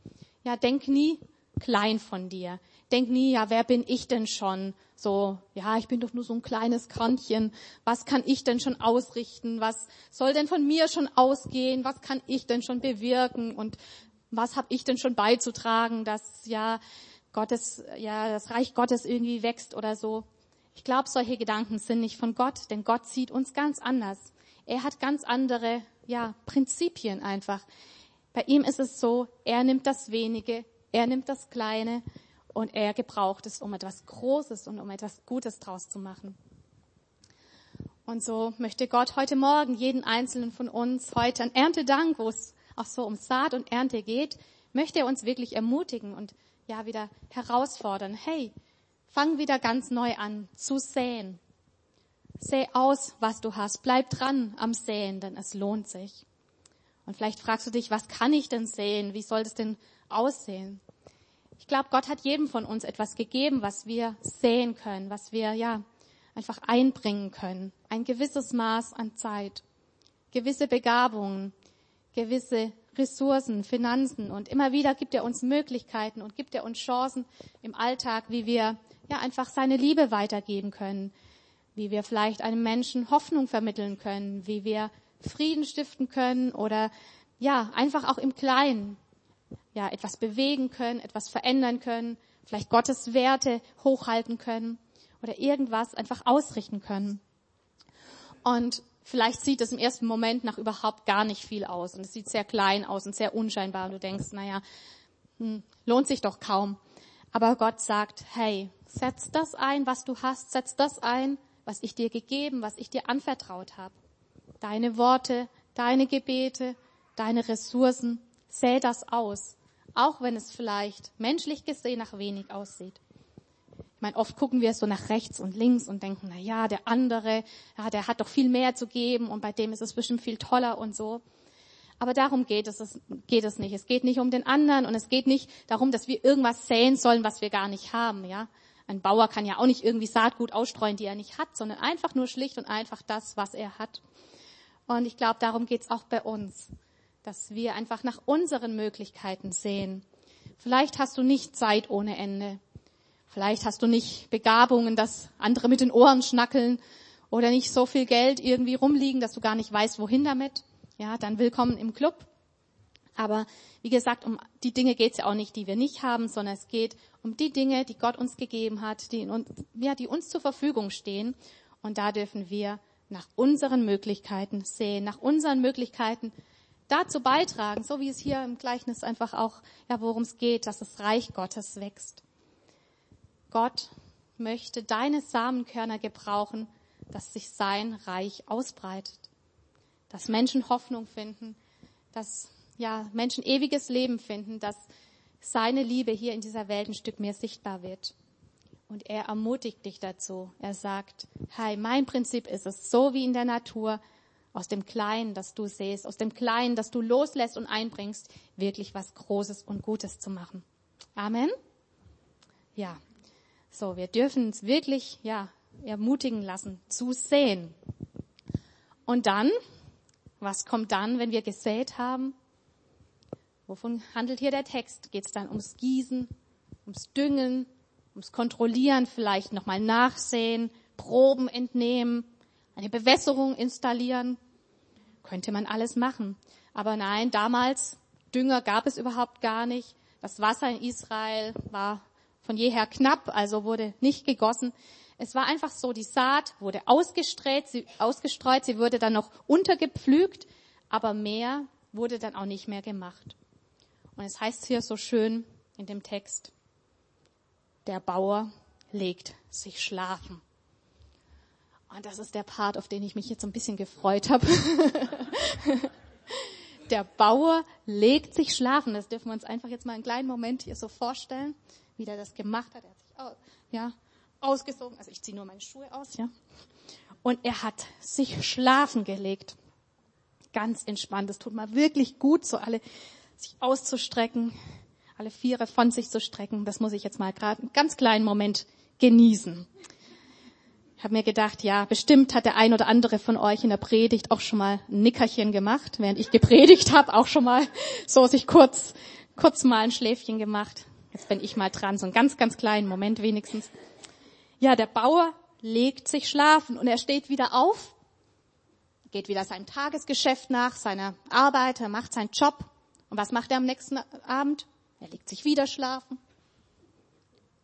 Ja, 0.44 0.56
denk 0.56 0.88
nie, 0.88 1.18
klein 1.58 1.98
von 1.98 2.28
dir. 2.28 2.58
Denk 2.90 3.10
nie, 3.10 3.32
ja, 3.32 3.50
wer 3.50 3.64
bin 3.64 3.84
ich 3.86 4.08
denn 4.08 4.26
schon? 4.26 4.74
So, 4.96 5.38
ja, 5.54 5.76
ich 5.76 5.88
bin 5.88 6.00
doch 6.00 6.12
nur 6.12 6.24
so 6.24 6.34
ein 6.34 6.42
kleines 6.42 6.88
Krantchen. 6.88 7.52
Was 7.84 8.04
kann 8.04 8.22
ich 8.24 8.44
denn 8.44 8.60
schon 8.60 8.80
ausrichten? 8.80 9.60
Was 9.60 9.88
soll 10.10 10.32
denn 10.32 10.48
von 10.48 10.66
mir 10.66 10.88
schon 10.88 11.08
ausgehen? 11.14 11.84
Was 11.84 12.00
kann 12.00 12.22
ich 12.26 12.46
denn 12.46 12.62
schon 12.62 12.80
bewirken? 12.80 13.54
Und 13.54 13.76
was 14.30 14.56
habe 14.56 14.68
ich 14.70 14.84
denn 14.84 14.98
schon 14.98 15.14
beizutragen, 15.14 16.04
dass 16.04 16.46
ja 16.46 16.80
Gottes, 17.32 17.84
ja, 17.96 18.28
das 18.30 18.50
Reich 18.50 18.74
Gottes 18.74 19.04
irgendwie 19.04 19.42
wächst 19.42 19.74
oder 19.76 19.94
so? 19.94 20.24
Ich 20.74 20.84
glaube, 20.84 21.08
solche 21.08 21.36
Gedanken 21.36 21.78
sind 21.78 22.00
nicht 22.00 22.16
von 22.16 22.34
Gott, 22.34 22.70
denn 22.70 22.84
Gott 22.84 23.06
sieht 23.06 23.30
uns 23.30 23.52
ganz 23.52 23.78
anders. 23.80 24.32
Er 24.64 24.82
hat 24.82 25.00
ganz 25.00 25.24
andere, 25.24 25.82
ja, 26.06 26.34
Prinzipien 26.46 27.22
einfach. 27.22 27.64
Bei 28.32 28.42
ihm 28.46 28.62
ist 28.62 28.78
es 28.78 29.00
so, 29.00 29.26
er 29.44 29.64
nimmt 29.64 29.86
das 29.86 30.10
Wenige, 30.10 30.64
er 30.92 31.06
nimmt 31.06 31.28
das 31.28 31.50
Kleine 31.50 32.02
und 32.52 32.74
er 32.74 32.94
gebraucht 32.94 33.46
es, 33.46 33.60
um 33.60 33.74
etwas 33.74 34.06
Großes 34.06 34.66
und 34.68 34.80
um 34.80 34.90
etwas 34.90 35.24
Gutes 35.26 35.58
draus 35.58 35.88
zu 35.88 35.98
machen. 35.98 36.34
Und 38.06 38.24
so 38.24 38.54
möchte 38.58 38.88
Gott 38.88 39.16
heute 39.16 39.36
Morgen 39.36 39.74
jeden 39.74 40.02
einzelnen 40.02 40.50
von 40.50 40.68
uns 40.68 41.14
heute 41.14 41.42
an 41.42 41.54
Erntedank, 41.54 42.18
wo 42.18 42.28
es 42.28 42.54
auch 42.74 42.86
so 42.86 43.04
um 43.04 43.16
Saat 43.16 43.52
und 43.52 43.70
Ernte 43.70 44.02
geht, 44.02 44.38
möchte 44.72 45.00
er 45.00 45.06
uns 45.06 45.24
wirklich 45.24 45.54
ermutigen 45.56 46.14
und 46.14 46.34
ja 46.66 46.86
wieder 46.86 47.10
herausfordern. 47.30 48.14
Hey, 48.14 48.52
fang 49.08 49.38
wieder 49.38 49.58
ganz 49.58 49.90
neu 49.90 50.14
an 50.16 50.48
zu 50.54 50.78
säen. 50.78 51.38
Säh 52.40 52.68
aus, 52.72 53.14
was 53.20 53.40
du 53.40 53.56
hast. 53.56 53.82
Bleib 53.82 54.10
dran 54.10 54.54
am 54.58 54.72
Säen, 54.72 55.20
denn 55.20 55.36
es 55.36 55.54
lohnt 55.54 55.88
sich. 55.88 56.24
Und 57.08 57.16
vielleicht 57.16 57.40
fragst 57.40 57.66
du 57.66 57.70
dich, 57.70 57.90
was 57.90 58.06
kann 58.06 58.34
ich 58.34 58.50
denn 58.50 58.66
säen? 58.66 59.14
Wie 59.14 59.22
soll 59.22 59.42
das 59.42 59.54
denn 59.54 59.78
aussehen. 60.08 60.80
Ich 61.58 61.66
glaube, 61.66 61.88
Gott 61.90 62.08
hat 62.08 62.20
jedem 62.20 62.48
von 62.48 62.64
uns 62.64 62.84
etwas 62.84 63.14
gegeben, 63.14 63.62
was 63.62 63.86
wir 63.86 64.16
sehen 64.20 64.74
können, 64.74 65.10
was 65.10 65.32
wir 65.32 65.54
ja 65.54 65.82
einfach 66.34 66.58
einbringen 66.66 67.30
können. 67.30 67.72
Ein 67.88 68.04
gewisses 68.04 68.52
Maß 68.52 68.94
an 68.94 69.16
Zeit, 69.16 69.62
gewisse 70.32 70.68
Begabungen, 70.68 71.52
gewisse 72.14 72.72
Ressourcen, 72.96 73.64
Finanzen 73.64 74.30
und 74.30 74.48
immer 74.48 74.72
wieder 74.72 74.94
gibt 74.94 75.14
er 75.14 75.24
uns 75.24 75.42
Möglichkeiten 75.42 76.22
und 76.22 76.36
gibt 76.36 76.54
er 76.54 76.64
uns 76.64 76.78
Chancen 76.78 77.24
im 77.62 77.74
Alltag, 77.74 78.24
wie 78.28 78.46
wir 78.46 78.76
ja 79.08 79.18
einfach 79.20 79.48
seine 79.48 79.76
Liebe 79.76 80.10
weitergeben 80.10 80.70
können, 80.70 81.12
wie 81.74 81.90
wir 81.90 82.02
vielleicht 82.02 82.42
einem 82.42 82.62
Menschen 82.62 83.10
Hoffnung 83.10 83.46
vermitteln 83.46 83.98
können, 83.98 84.46
wie 84.46 84.64
wir 84.64 84.90
Frieden 85.20 85.64
stiften 85.64 86.08
können 86.08 86.52
oder 86.52 86.90
ja, 87.38 87.70
einfach 87.74 88.04
auch 88.08 88.18
im 88.18 88.34
Kleinen, 88.34 88.96
ja, 89.74 89.88
etwas 89.88 90.16
bewegen 90.16 90.70
können, 90.70 91.00
etwas 91.00 91.28
verändern 91.30 91.80
können, 91.80 92.16
vielleicht 92.44 92.70
Gottes 92.70 93.12
Werte 93.14 93.60
hochhalten 93.84 94.38
können 94.38 94.78
oder 95.22 95.38
irgendwas 95.38 95.94
einfach 95.94 96.22
ausrichten 96.24 96.80
können. 96.80 97.20
Und 98.44 98.82
vielleicht 99.02 99.40
sieht 99.42 99.60
es 99.60 99.72
im 99.72 99.78
ersten 99.78 100.06
Moment 100.06 100.44
nach 100.44 100.58
überhaupt 100.58 101.06
gar 101.06 101.24
nicht 101.24 101.44
viel 101.44 101.64
aus 101.64 101.94
und 101.94 102.00
es 102.00 102.12
sieht 102.12 102.28
sehr 102.28 102.44
klein 102.44 102.84
aus 102.84 103.06
und 103.06 103.14
sehr 103.14 103.34
unscheinbar 103.34 103.86
und 103.86 103.92
du 103.92 103.98
denkst, 103.98 104.32
naja, 104.32 104.62
hm, 105.38 105.62
lohnt 105.86 106.06
sich 106.06 106.20
doch 106.20 106.40
kaum. 106.40 106.76
Aber 107.32 107.56
Gott 107.56 107.80
sagt, 107.80 108.24
hey, 108.32 108.70
setz 108.86 109.30
das 109.30 109.54
ein, 109.54 109.86
was 109.86 110.04
du 110.04 110.16
hast, 110.22 110.50
setz 110.50 110.76
das 110.76 110.98
ein, 111.02 111.38
was 111.64 111.82
ich 111.82 111.94
dir 111.94 112.08
gegeben, 112.08 112.62
was 112.62 112.78
ich 112.78 112.88
dir 112.88 113.08
anvertraut 113.08 113.76
habe. 113.76 113.94
Deine 114.60 114.96
Worte, 114.96 115.48
deine 115.74 116.06
Gebete, 116.06 116.74
deine 117.16 117.48
Ressourcen, 117.48 118.20
säh 118.48 118.80
das 118.80 119.08
aus, 119.08 119.56
auch 119.94 120.20
wenn 120.20 120.36
es 120.36 120.50
vielleicht 120.50 121.12
menschlich 121.18 121.64
gesehen 121.64 121.98
nach 121.98 122.18
wenig 122.18 122.50
aussieht. 122.50 123.00
Ich 123.98 124.02
meine, 124.02 124.16
oft 124.16 124.36
gucken 124.36 124.60
wir 124.60 124.74
so 124.74 124.86
nach 124.86 125.08
rechts 125.08 125.40
und 125.40 125.56
links 125.56 125.88
und 125.88 126.02
denken, 126.04 126.28
na 126.30 126.38
ja, 126.38 126.68
der 126.68 126.86
andere, 126.86 127.42
ja, 127.76 127.90
der 127.90 128.06
hat 128.06 128.20
doch 128.20 128.28
viel 128.28 128.48
mehr 128.48 128.76
zu 128.76 128.86
geben 128.86 129.28
und 129.28 129.40
bei 129.40 129.50
dem 129.50 129.72
ist 129.72 129.82
es 129.82 129.92
bestimmt 129.92 130.20
viel 130.20 130.36
toller 130.36 130.78
und 130.78 130.94
so. 130.94 131.20
Aber 131.98 132.14
darum 132.14 132.46
geht 132.46 132.68
es, 132.68 132.78
es 132.78 133.00
geht 133.26 133.42
es 133.42 133.58
nicht. 133.58 133.72
Es 133.72 133.86
geht 133.86 134.04
nicht 134.04 134.20
um 134.20 134.30
den 134.30 134.46
anderen 134.46 134.86
und 134.86 134.94
es 134.94 135.08
geht 135.08 135.26
nicht 135.26 135.50
darum, 135.66 135.90
dass 135.90 136.06
wir 136.06 136.24
irgendwas 136.24 136.68
säen 136.68 136.96
sollen, 136.96 137.24
was 137.24 137.40
wir 137.40 137.50
gar 137.50 137.66
nicht 137.66 137.92
haben, 137.92 138.24
ja. 138.24 138.46
Ein 138.86 139.00
Bauer 139.00 139.28
kann 139.28 139.44
ja 139.44 139.58
auch 139.58 139.66
nicht 139.66 139.84
irgendwie 139.84 140.06
Saatgut 140.06 140.52
ausstreuen, 140.52 140.96
die 140.96 141.04
er 141.04 141.14
nicht 141.14 141.38
hat, 141.38 141.56
sondern 141.56 141.78
einfach 141.78 142.14
nur 142.14 142.26
schlicht 142.26 142.56
und 142.56 142.66
einfach 142.66 143.02
das, 143.02 143.36
was 143.36 143.52
er 143.52 143.78
hat. 143.78 144.00
Und 144.88 145.04
ich 145.04 145.18
glaube, 145.18 145.36
darum 145.38 145.66
geht 145.66 145.82
es 145.82 145.90
auch 145.90 146.04
bei 146.04 146.22
uns, 146.22 146.70
dass 147.22 147.50
wir 147.50 147.74
einfach 147.74 148.04
nach 148.04 148.20
unseren 148.24 148.74
Möglichkeiten 148.74 149.52
sehen. 149.52 150.02
Vielleicht 150.56 150.98
hast 150.98 151.18
du 151.18 151.22
nicht 151.22 151.54
Zeit 151.54 151.90
ohne 151.90 152.16
Ende. 152.16 152.58
Vielleicht 153.28 153.66
hast 153.66 153.82
du 153.82 153.86
nicht 153.86 154.30
Begabungen, 154.30 154.96
dass 154.96 155.28
andere 155.38 155.68
mit 155.68 155.80
den 155.80 155.90
Ohren 155.90 156.22
schnackeln 156.22 156.80
oder 157.28 157.50
nicht 157.50 157.70
so 157.70 157.84
viel 157.84 158.06
Geld 158.06 158.40
irgendwie 158.40 158.74
rumliegen, 158.74 159.20
dass 159.20 159.34
du 159.34 159.42
gar 159.42 159.54
nicht 159.54 159.70
weißt, 159.70 159.98
wohin 159.98 160.24
damit. 160.24 160.64
Ja, 160.96 161.18
dann 161.18 161.38
willkommen 161.38 161.76
im 161.76 161.92
Club. 161.92 162.26
Aber 163.14 163.46
wie 163.82 163.90
gesagt, 163.90 164.24
um 164.24 164.40
die 164.62 164.72
Dinge 164.72 164.94
geht 164.94 165.12
es 165.12 165.18
ja 165.18 165.26
auch 165.26 165.34
nicht, 165.34 165.54
die 165.54 165.66
wir 165.66 165.76
nicht 165.76 166.02
haben, 166.02 166.28
sondern 166.28 166.54
es 166.54 166.66
geht 166.66 166.96
um 167.22 167.36
die 167.36 167.52
Dinge, 167.52 167.84
die 167.84 167.98
Gott 167.98 168.16
uns 168.16 168.36
gegeben 168.36 168.80
hat, 168.80 169.12
die, 169.12 169.20
in, 169.20 169.44
ja, 169.74 169.94
die 169.94 170.08
uns 170.08 170.30
zur 170.30 170.40
Verfügung 170.40 170.88
stehen. 170.88 171.34
Und 171.82 171.98
da 171.98 172.10
dürfen 172.10 172.48
wir 172.48 172.80
nach 173.10 173.26
unseren 173.36 173.84
Möglichkeiten 173.84 174.64
sehen, 174.64 175.04
nach 175.04 175.18
unseren 175.18 175.60
Möglichkeiten 175.60 176.32
dazu 176.88 177.20
beitragen, 177.20 177.84
so 177.84 178.00
wie 178.00 178.08
es 178.08 178.18
hier 178.18 178.42
im 178.44 178.58
Gleichnis 178.58 179.04
einfach 179.04 179.34
auch, 179.34 179.60
ja, 179.88 180.00
worum 180.00 180.22
es 180.22 180.38
geht, 180.38 180.66
dass 180.66 180.78
das 180.78 181.00
Reich 181.00 181.32
Gottes 181.34 181.76
wächst. 181.76 182.22
Gott 183.50 183.90
möchte 184.36 184.82
deine 184.82 185.20
Samenkörner 185.20 185.98
gebrauchen, 185.98 186.66
dass 187.10 187.32
sich 187.32 187.50
sein 187.50 187.94
Reich 188.06 188.42
ausbreitet, 188.46 189.18
dass 190.08 190.28
Menschen 190.28 190.68
Hoffnung 190.68 191.06
finden, 191.06 191.56
dass 192.12 192.48
ja 192.76 193.08
Menschen 193.12 193.44
ewiges 193.44 193.88
Leben 193.88 194.18
finden, 194.18 194.60
dass 194.60 194.76
seine 195.40 195.82
Liebe 195.82 196.12
hier 196.12 196.32
in 196.32 196.40
dieser 196.40 196.68
Welt 196.68 196.88
ein 196.88 196.94
Stück 196.94 197.20
mehr 197.20 197.34
sichtbar 197.34 197.82
wird. 197.82 198.14
Und 198.88 199.08
er 199.08 199.24
ermutigt 199.24 199.84
dich 199.84 200.00
dazu. 200.00 200.50
Er 200.60 200.72
sagt, 200.72 201.28
hey, 201.50 201.76
mein 201.76 202.06
Prinzip 202.06 202.46
ist 202.46 202.66
es, 202.66 202.90
so 202.90 203.12
wie 203.12 203.24
in 203.24 203.34
der 203.34 203.44
Natur, 203.44 204.00
aus 204.54 204.66
dem 204.66 204.86
Kleinen, 204.86 205.34
das 205.34 205.54
du 205.54 205.66
siehst, 205.66 206.06
aus 206.06 206.16
dem 206.16 206.34
Kleinen, 206.34 206.74
das 206.74 206.90
du 206.90 207.00
loslässt 207.00 207.56
und 207.56 207.66
einbringst, 207.66 208.32
wirklich 208.56 208.94
was 208.94 209.14
Großes 209.14 209.62
und 209.62 209.82
Gutes 209.82 210.18
zu 210.18 210.30
machen. 210.30 210.64
Amen. 211.14 211.50
Ja. 212.74 212.96
So, 213.70 213.96
wir 213.96 214.06
dürfen 214.06 214.46
uns 214.46 214.62
wirklich, 214.62 215.18
ja, 215.22 215.48
ermutigen 215.84 216.42
lassen, 216.42 216.80
zu 216.88 217.12
sehen. 217.12 217.74
Und 219.04 219.26
dann, 219.26 219.50
was 220.40 220.64
kommt 220.64 220.92
dann, 220.92 221.18
wenn 221.18 221.30
wir 221.30 221.42
gesät 221.42 221.98
haben? 221.98 222.34
Wovon 223.66 224.02
handelt 224.14 224.40
hier 224.40 224.50
der 224.50 224.64
Text? 224.64 225.12
Geht 225.12 225.26
es 225.26 225.32
dann 225.32 225.48
ums 225.48 225.76
Gießen, 225.76 226.26
ums 226.86 227.12
Düngen, 227.12 227.66
ums 228.18 228.32
Kontrollieren, 228.32 229.06
vielleicht 229.06 229.52
nochmal 229.52 229.78
nachsehen, 229.78 230.70
Proben 230.96 231.46
entnehmen, 231.46 232.24
eine 232.74 232.88
Bewässerung 232.88 233.54
installieren. 233.54 234.36
Könnte 235.22 235.52
man 235.52 235.66
alles 235.66 235.94
machen. 235.94 236.36
Aber 236.74 236.96
nein, 236.96 237.30
damals 237.30 237.96
Dünger 238.34 238.60
gab 238.60 238.88
es 238.88 238.98
überhaupt 238.98 239.40
gar 239.40 239.66
nicht. 239.66 239.94
Das 240.20 240.40
Wasser 240.40 240.68
in 240.68 240.82
Israel 240.82 241.54
war 241.70 242.02
von 242.42 242.56
jeher 242.56 242.86
knapp, 242.86 243.28
also 243.28 243.62
wurde 243.62 243.94
nicht 244.00 244.26
gegossen. 244.26 244.72
Es 245.16 245.36
war 245.36 245.46
einfach 245.46 245.70
so, 245.70 245.92
die 245.92 246.02
Saat 246.02 246.54
wurde 246.58 246.80
ausgestreut, 246.86 247.68
sie, 247.68 247.86
ausgestreut, 247.98 248.64
sie 248.64 248.78
wurde 248.78 248.98
dann 248.98 249.12
noch 249.12 249.30
untergepflügt, 249.46 250.48
aber 250.88 251.14
mehr 251.14 251.66
wurde 251.92 252.18
dann 252.18 252.34
auch 252.34 252.46
nicht 252.46 252.66
mehr 252.66 252.82
gemacht. 252.82 253.36
Und 254.16 254.24
es 254.24 254.40
heißt 254.40 254.66
hier 254.66 254.82
so 254.82 254.96
schön 254.96 255.44
in 255.76 255.86
dem 255.86 256.02
Text, 256.02 256.52
der 257.88 258.00
Bauer 258.00 258.52
legt 258.92 259.34
sich 259.50 259.82
schlafen. 259.82 260.40
Und 261.88 262.04
das 262.04 262.18
ist 262.18 262.34
der 262.34 262.42
Part, 262.42 262.76
auf 262.76 262.86
den 262.86 263.02
ich 263.02 263.14
mich 263.14 263.30
jetzt 263.30 263.44
ein 263.44 263.52
bisschen 263.52 263.78
gefreut 263.78 264.28
habe. 264.28 264.46
der 266.90 267.04
Bauer 267.04 267.64
legt 267.86 268.34
sich 268.34 268.54
schlafen. 268.54 268.92
Das 268.92 269.08
dürfen 269.08 269.26
wir 269.26 269.32
uns 269.32 269.44
einfach 269.44 269.70
jetzt 269.70 269.86
mal 269.86 269.94
einen 269.94 270.02
kleinen 270.02 270.28
Moment 270.28 270.62
hier 270.62 270.76
so 270.76 270.88
vorstellen, 270.88 271.54
wie 271.96 272.04
der 272.04 272.18
das 272.18 272.34
gemacht 272.34 272.74
hat. 272.74 272.84
Er 272.84 272.90
hat 272.90 272.98
sich 272.98 273.18
aus, 273.18 273.36
ja, 273.70 273.92
ausgesogen. 274.40 274.98
Also 274.98 275.10
ich 275.10 275.22
ziehe 275.22 275.34
nur 275.34 275.46
meine 275.46 275.62
Schuhe 275.62 275.90
aus, 275.92 276.16
ja. 276.18 276.28
Und 277.22 277.38
er 277.42 277.62
hat 277.62 277.86
sich 278.00 278.46
schlafen 278.46 279.04
gelegt. 279.04 279.56
Ganz 280.52 280.82
entspannt. 280.84 281.30
Das 281.30 281.38
tut 281.38 281.54
mal 281.54 281.74
wirklich 281.74 282.18
gut, 282.18 282.44
so 282.44 282.58
alle 282.58 282.80
sich 283.36 283.56
auszustrecken, 283.60 284.52
alle 285.18 285.30
Viere 285.32 285.66
von 285.66 285.90
sich 285.90 286.10
zu 286.10 286.20
strecken. 286.20 286.64
Das 286.64 286.78
muss 286.78 286.92
ich 286.92 287.02
jetzt 287.02 287.18
mal 287.18 287.32
gerade 287.32 287.60
einen 287.60 287.72
ganz 287.72 287.96
kleinen 287.96 288.24
Moment 288.24 288.66
genießen. 289.00 289.66
Ich 290.96 291.02
habe 291.02 291.14
mir 291.14 291.24
gedacht, 291.24 291.64
ja, 291.64 291.84
bestimmt 291.86 292.34
hat 292.34 292.44
der 292.44 292.54
ein 292.54 292.72
oder 292.72 292.86
andere 292.86 293.18
von 293.18 293.36
euch 293.36 293.64
in 293.64 293.70
der 293.70 293.78
Predigt 293.78 294.30
auch 294.30 294.40
schon 294.40 294.60
mal 294.60 294.80
ein 294.88 295.02
Nickerchen 295.02 295.50
gemacht, 295.50 295.98
während 295.98 296.20
ich 296.20 296.30
gepredigt 296.30 296.92
habe, 296.92 297.14
auch 297.14 297.26
schon 297.26 297.42
mal 297.42 297.66
so 298.06 298.28
sich 298.28 298.46
kurz, 298.46 298.94
kurz 299.34 299.64
mal 299.64 299.80
ein 299.80 299.90
Schläfchen 299.90 300.38
gemacht. 300.38 300.86
Jetzt 301.12 301.28
bin 301.28 301.42
ich 301.42 301.56
mal 301.56 301.70
dran, 301.70 301.98
so 301.98 302.06
einen 302.06 302.12
ganz, 302.12 302.36
ganz 302.36 302.56
kleinen 302.56 302.86
Moment 302.86 303.20
wenigstens. 303.20 303.70
Ja, 304.60 304.76
der 304.76 304.86
Bauer 304.86 305.32
legt 305.60 306.06
sich 306.06 306.28
schlafen 306.28 306.78
und 306.78 306.86
er 306.86 306.98
steht 306.98 307.28
wieder 307.28 307.54
auf, 307.54 307.92
geht 309.10 309.26
wieder 309.26 309.44
seinem 309.44 309.66
Tagesgeschäft 309.66 310.50
nach, 310.50 310.76
seiner 310.76 311.14
Arbeit, 311.28 311.80
er 311.80 311.88
macht 311.88 312.12
seinen 312.12 312.30
Job. 312.32 312.64
Und 313.10 313.18
was 313.18 313.32
macht 313.32 313.50
er 313.50 313.56
am 313.56 313.64
nächsten 313.64 313.98
Abend? 314.24 314.66
Er 315.00 315.08
legt 315.08 315.28
sich 315.28 315.44
wieder 315.44 315.66
schlafen. 315.66 316.18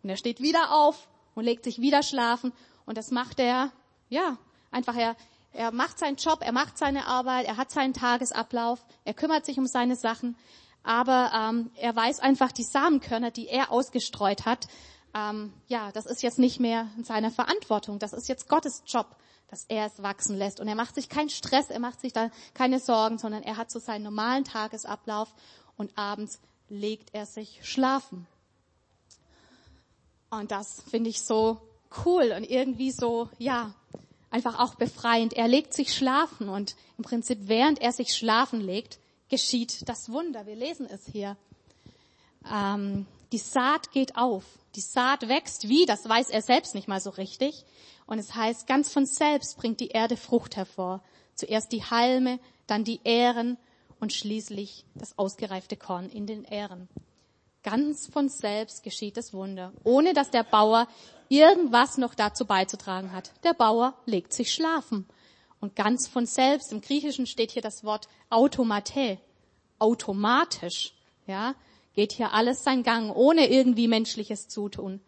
Und 0.03 0.11
er 0.11 0.17
steht 0.17 0.41
wieder 0.41 0.73
auf 0.73 1.09
und 1.35 1.45
legt 1.45 1.64
sich 1.64 1.81
wieder 1.81 2.03
schlafen. 2.03 2.53
Und 2.87 2.99
das 2.99 3.11
macht 3.11 3.41
er, 3.41 3.73
ja, 4.09 4.38
einfach 4.71 4.97
er, 4.97 5.17
er 5.53 5.73
macht 5.73 5.99
seinen 5.99 6.17
Job, 6.17 6.41
er 6.43 6.53
macht 6.53 6.79
seine 6.79 7.07
Arbeit, 7.07 7.47
er 7.47 7.57
hat 7.57 7.71
seinen 7.71 7.95
Tagesablauf, 7.95 8.85
er 9.05 9.14
kümmert 9.14 9.47
sich 9.47 9.59
um 9.59 9.67
seine 9.67 9.97
Sachen. 9.97 10.37
Aber 10.83 11.33
ähm, 11.35 11.71
er 11.76 11.97
weiß 11.97 12.21
einfach, 12.21 12.53
die 12.53 12.64
Samenkörner, 12.64 13.31
die 13.31 13.49
er 13.49 13.73
ausgestreut 13.73 14.45
hat, 14.45 14.69
ähm, 15.14 15.53
ja, 15.69 15.93
das 15.93 16.07
ist 16.07 16.23
jetzt 16.23 16.38
nicht 16.38 16.61
mehr 16.61 16.88
in 16.97 17.05
seiner 17.05 17.31
Verantwortung. 17.31 17.99
Das 17.99 18.12
ist 18.12 18.29
jetzt 18.29 18.49
Gottes 18.49 18.83
Job, 18.87 19.07
dass 19.49 19.64
er 19.69 19.87
es 19.87 20.03
wachsen 20.03 20.37
lässt. 20.37 20.61
Und 20.61 20.69
er 20.69 20.75
macht 20.75 20.97
sich 20.97 21.09
keinen 21.09 21.31
Stress, 21.31 21.71
er 21.71 21.79
macht 21.79 22.00
sich 22.00 22.12
da 22.12 22.31
keine 22.53 22.81
Sorgen, 22.81 23.19
sondern 23.19 23.43
er 23.43 23.57
hat 23.57 23.71
so 23.71 23.79
seinen 23.79 24.03
normalen 24.03 24.45
Tagesablauf 24.45 25.33
und 25.76 25.97
abends 25.97 26.41
legt 26.68 27.14
er 27.14 27.26
sich 27.26 27.61
schlafen. 27.62 28.26
Und 30.30 30.50
das 30.50 30.83
finde 30.90 31.11
ich 31.11 31.23
so 31.23 31.61
cool 32.04 32.33
und 32.37 32.44
irgendwie 32.44 32.90
so, 32.90 33.28
ja, 33.38 33.75
einfach 34.30 34.59
auch 34.59 34.75
befreiend. 34.75 35.33
Er 35.35 35.47
legt 35.47 35.73
sich 35.73 35.94
schlafen 35.94 36.49
und 36.49 36.75
im 36.99 37.04
Prinzip 37.04 37.38
während 37.42 37.80
er 37.80 37.92
sich 37.92 38.14
schlafen 38.14 38.61
legt, 38.61 38.99
geschieht 39.28 39.88
das 39.88 40.11
Wunder. 40.11 40.47
Wir 40.47 40.56
lesen 40.56 40.87
es 40.90 41.06
hier. 41.06 41.37
Ähm, 42.52 43.06
die 43.33 43.38
Saat 43.38 43.92
geht 43.92 44.16
auf. 44.16 44.44
Die 44.75 44.80
Saat 44.80 45.28
wächst 45.28 45.68
wie, 45.68 45.87
das 45.87 46.09
weiß 46.09 46.30
er 46.30 46.42
selbst 46.42 46.75
nicht 46.75 46.88
mal 46.88 47.00
so 47.00 47.11
richtig. 47.11 47.64
Und 48.06 48.18
es 48.18 48.35
heißt, 48.35 48.66
ganz 48.66 48.92
von 48.92 49.06
selbst 49.06 49.56
bringt 49.56 49.80
die 49.80 49.88
Erde 49.88 50.16
Frucht 50.16 50.56
hervor. 50.56 51.02
Zuerst 51.35 51.73
die 51.73 51.85
Halme, 51.85 52.38
dann 52.66 52.85
die 52.85 53.00
Ähren 53.04 53.56
und 54.04 54.12
schließlich 54.12 54.84
das 54.94 55.18
ausgereifte 55.18 55.78
Korn 55.78 56.11
in 56.11 56.26
den 56.26 56.44
Ähren. 56.44 56.88
Ganz 57.62 58.06
von 58.06 58.28
selbst 58.28 58.82
geschieht 58.82 59.16
das 59.16 59.32
Wunder, 59.32 59.73
ohne 59.82 60.12
dass 60.12 60.30
der 60.30 60.42
Bauer 60.42 60.88
irgendwas 61.30 61.96
noch 61.96 62.14
dazu 62.14 62.44
beizutragen 62.44 63.12
hat. 63.12 63.32
Der 63.44 63.54
Bauer 63.54 63.94
legt 64.04 64.34
sich 64.34 64.52
schlafen. 64.52 65.06
Und 65.58 65.75
ganz 65.75 66.06
von 66.06 66.26
selbst, 66.26 66.70
im 66.70 66.82
Griechischen 66.82 67.26
steht 67.26 67.52
hier 67.52 67.62
das 67.62 67.82
Wort 67.82 68.08
automate. 68.28 69.16
automatisch, 69.78 70.92
ja, 71.26 71.54
geht 71.94 72.12
hier 72.12 72.34
alles 72.34 72.62
seinen 72.62 72.82
Gang, 72.82 73.11
ohne 73.16 73.49
irgendwie 73.49 73.88
menschliches 73.88 74.49
Zutun. 74.49 75.00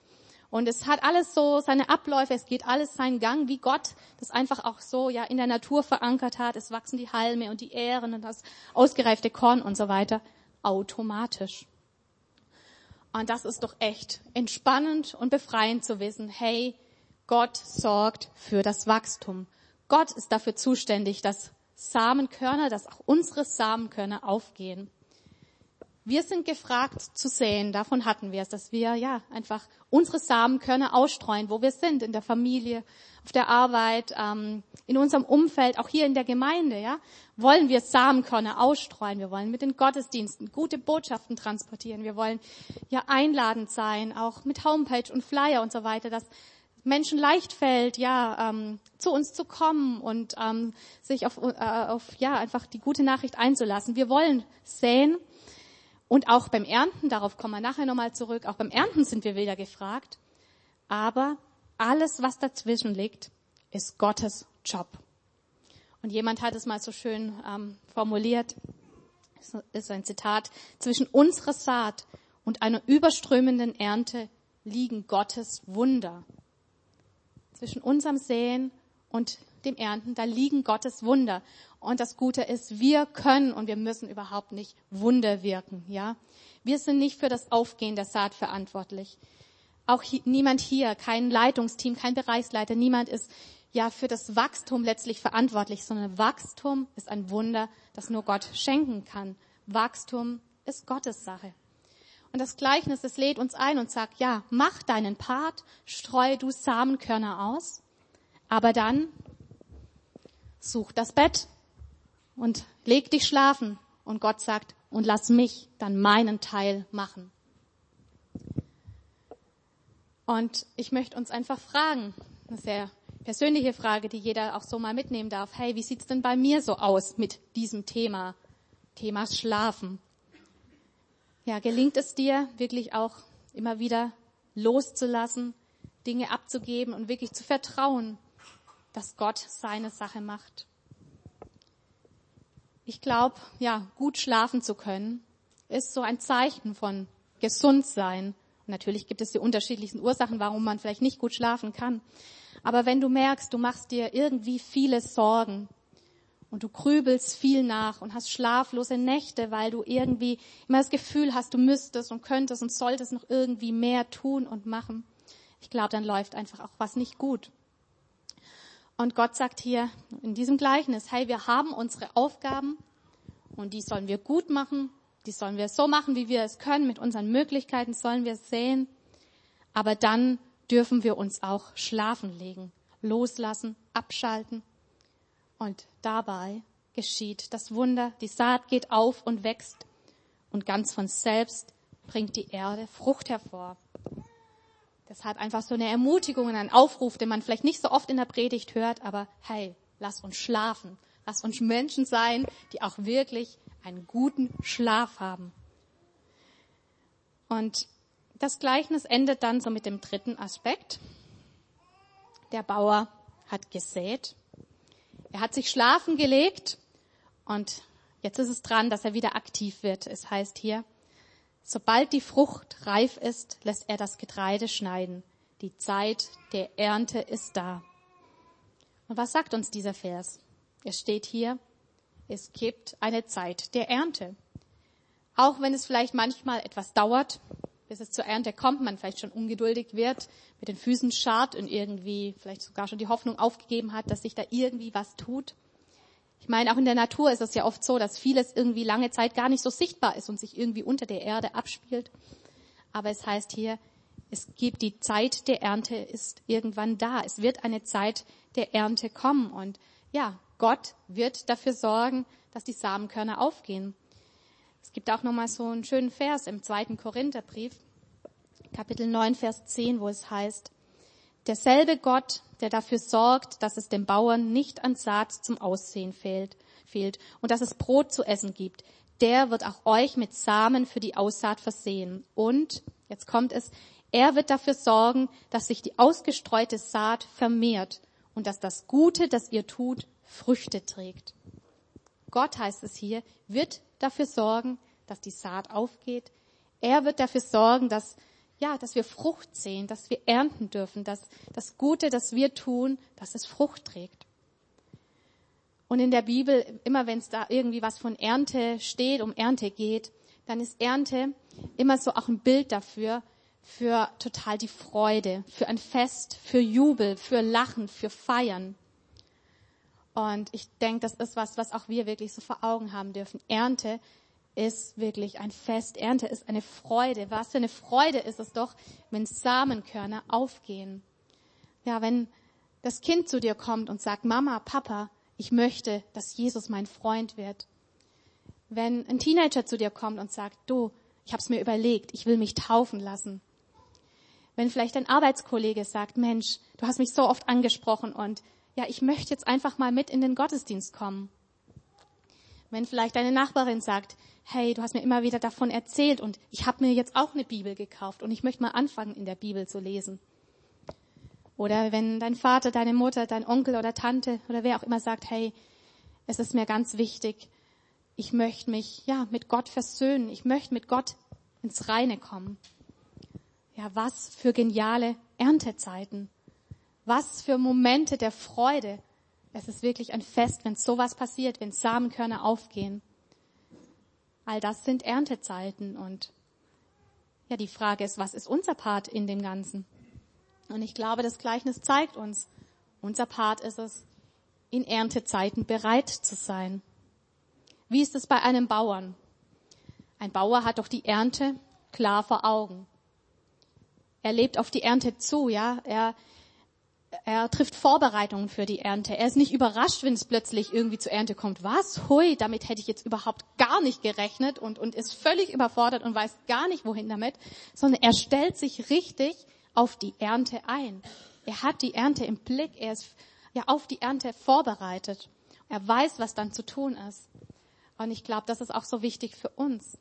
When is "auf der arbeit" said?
33.24-34.14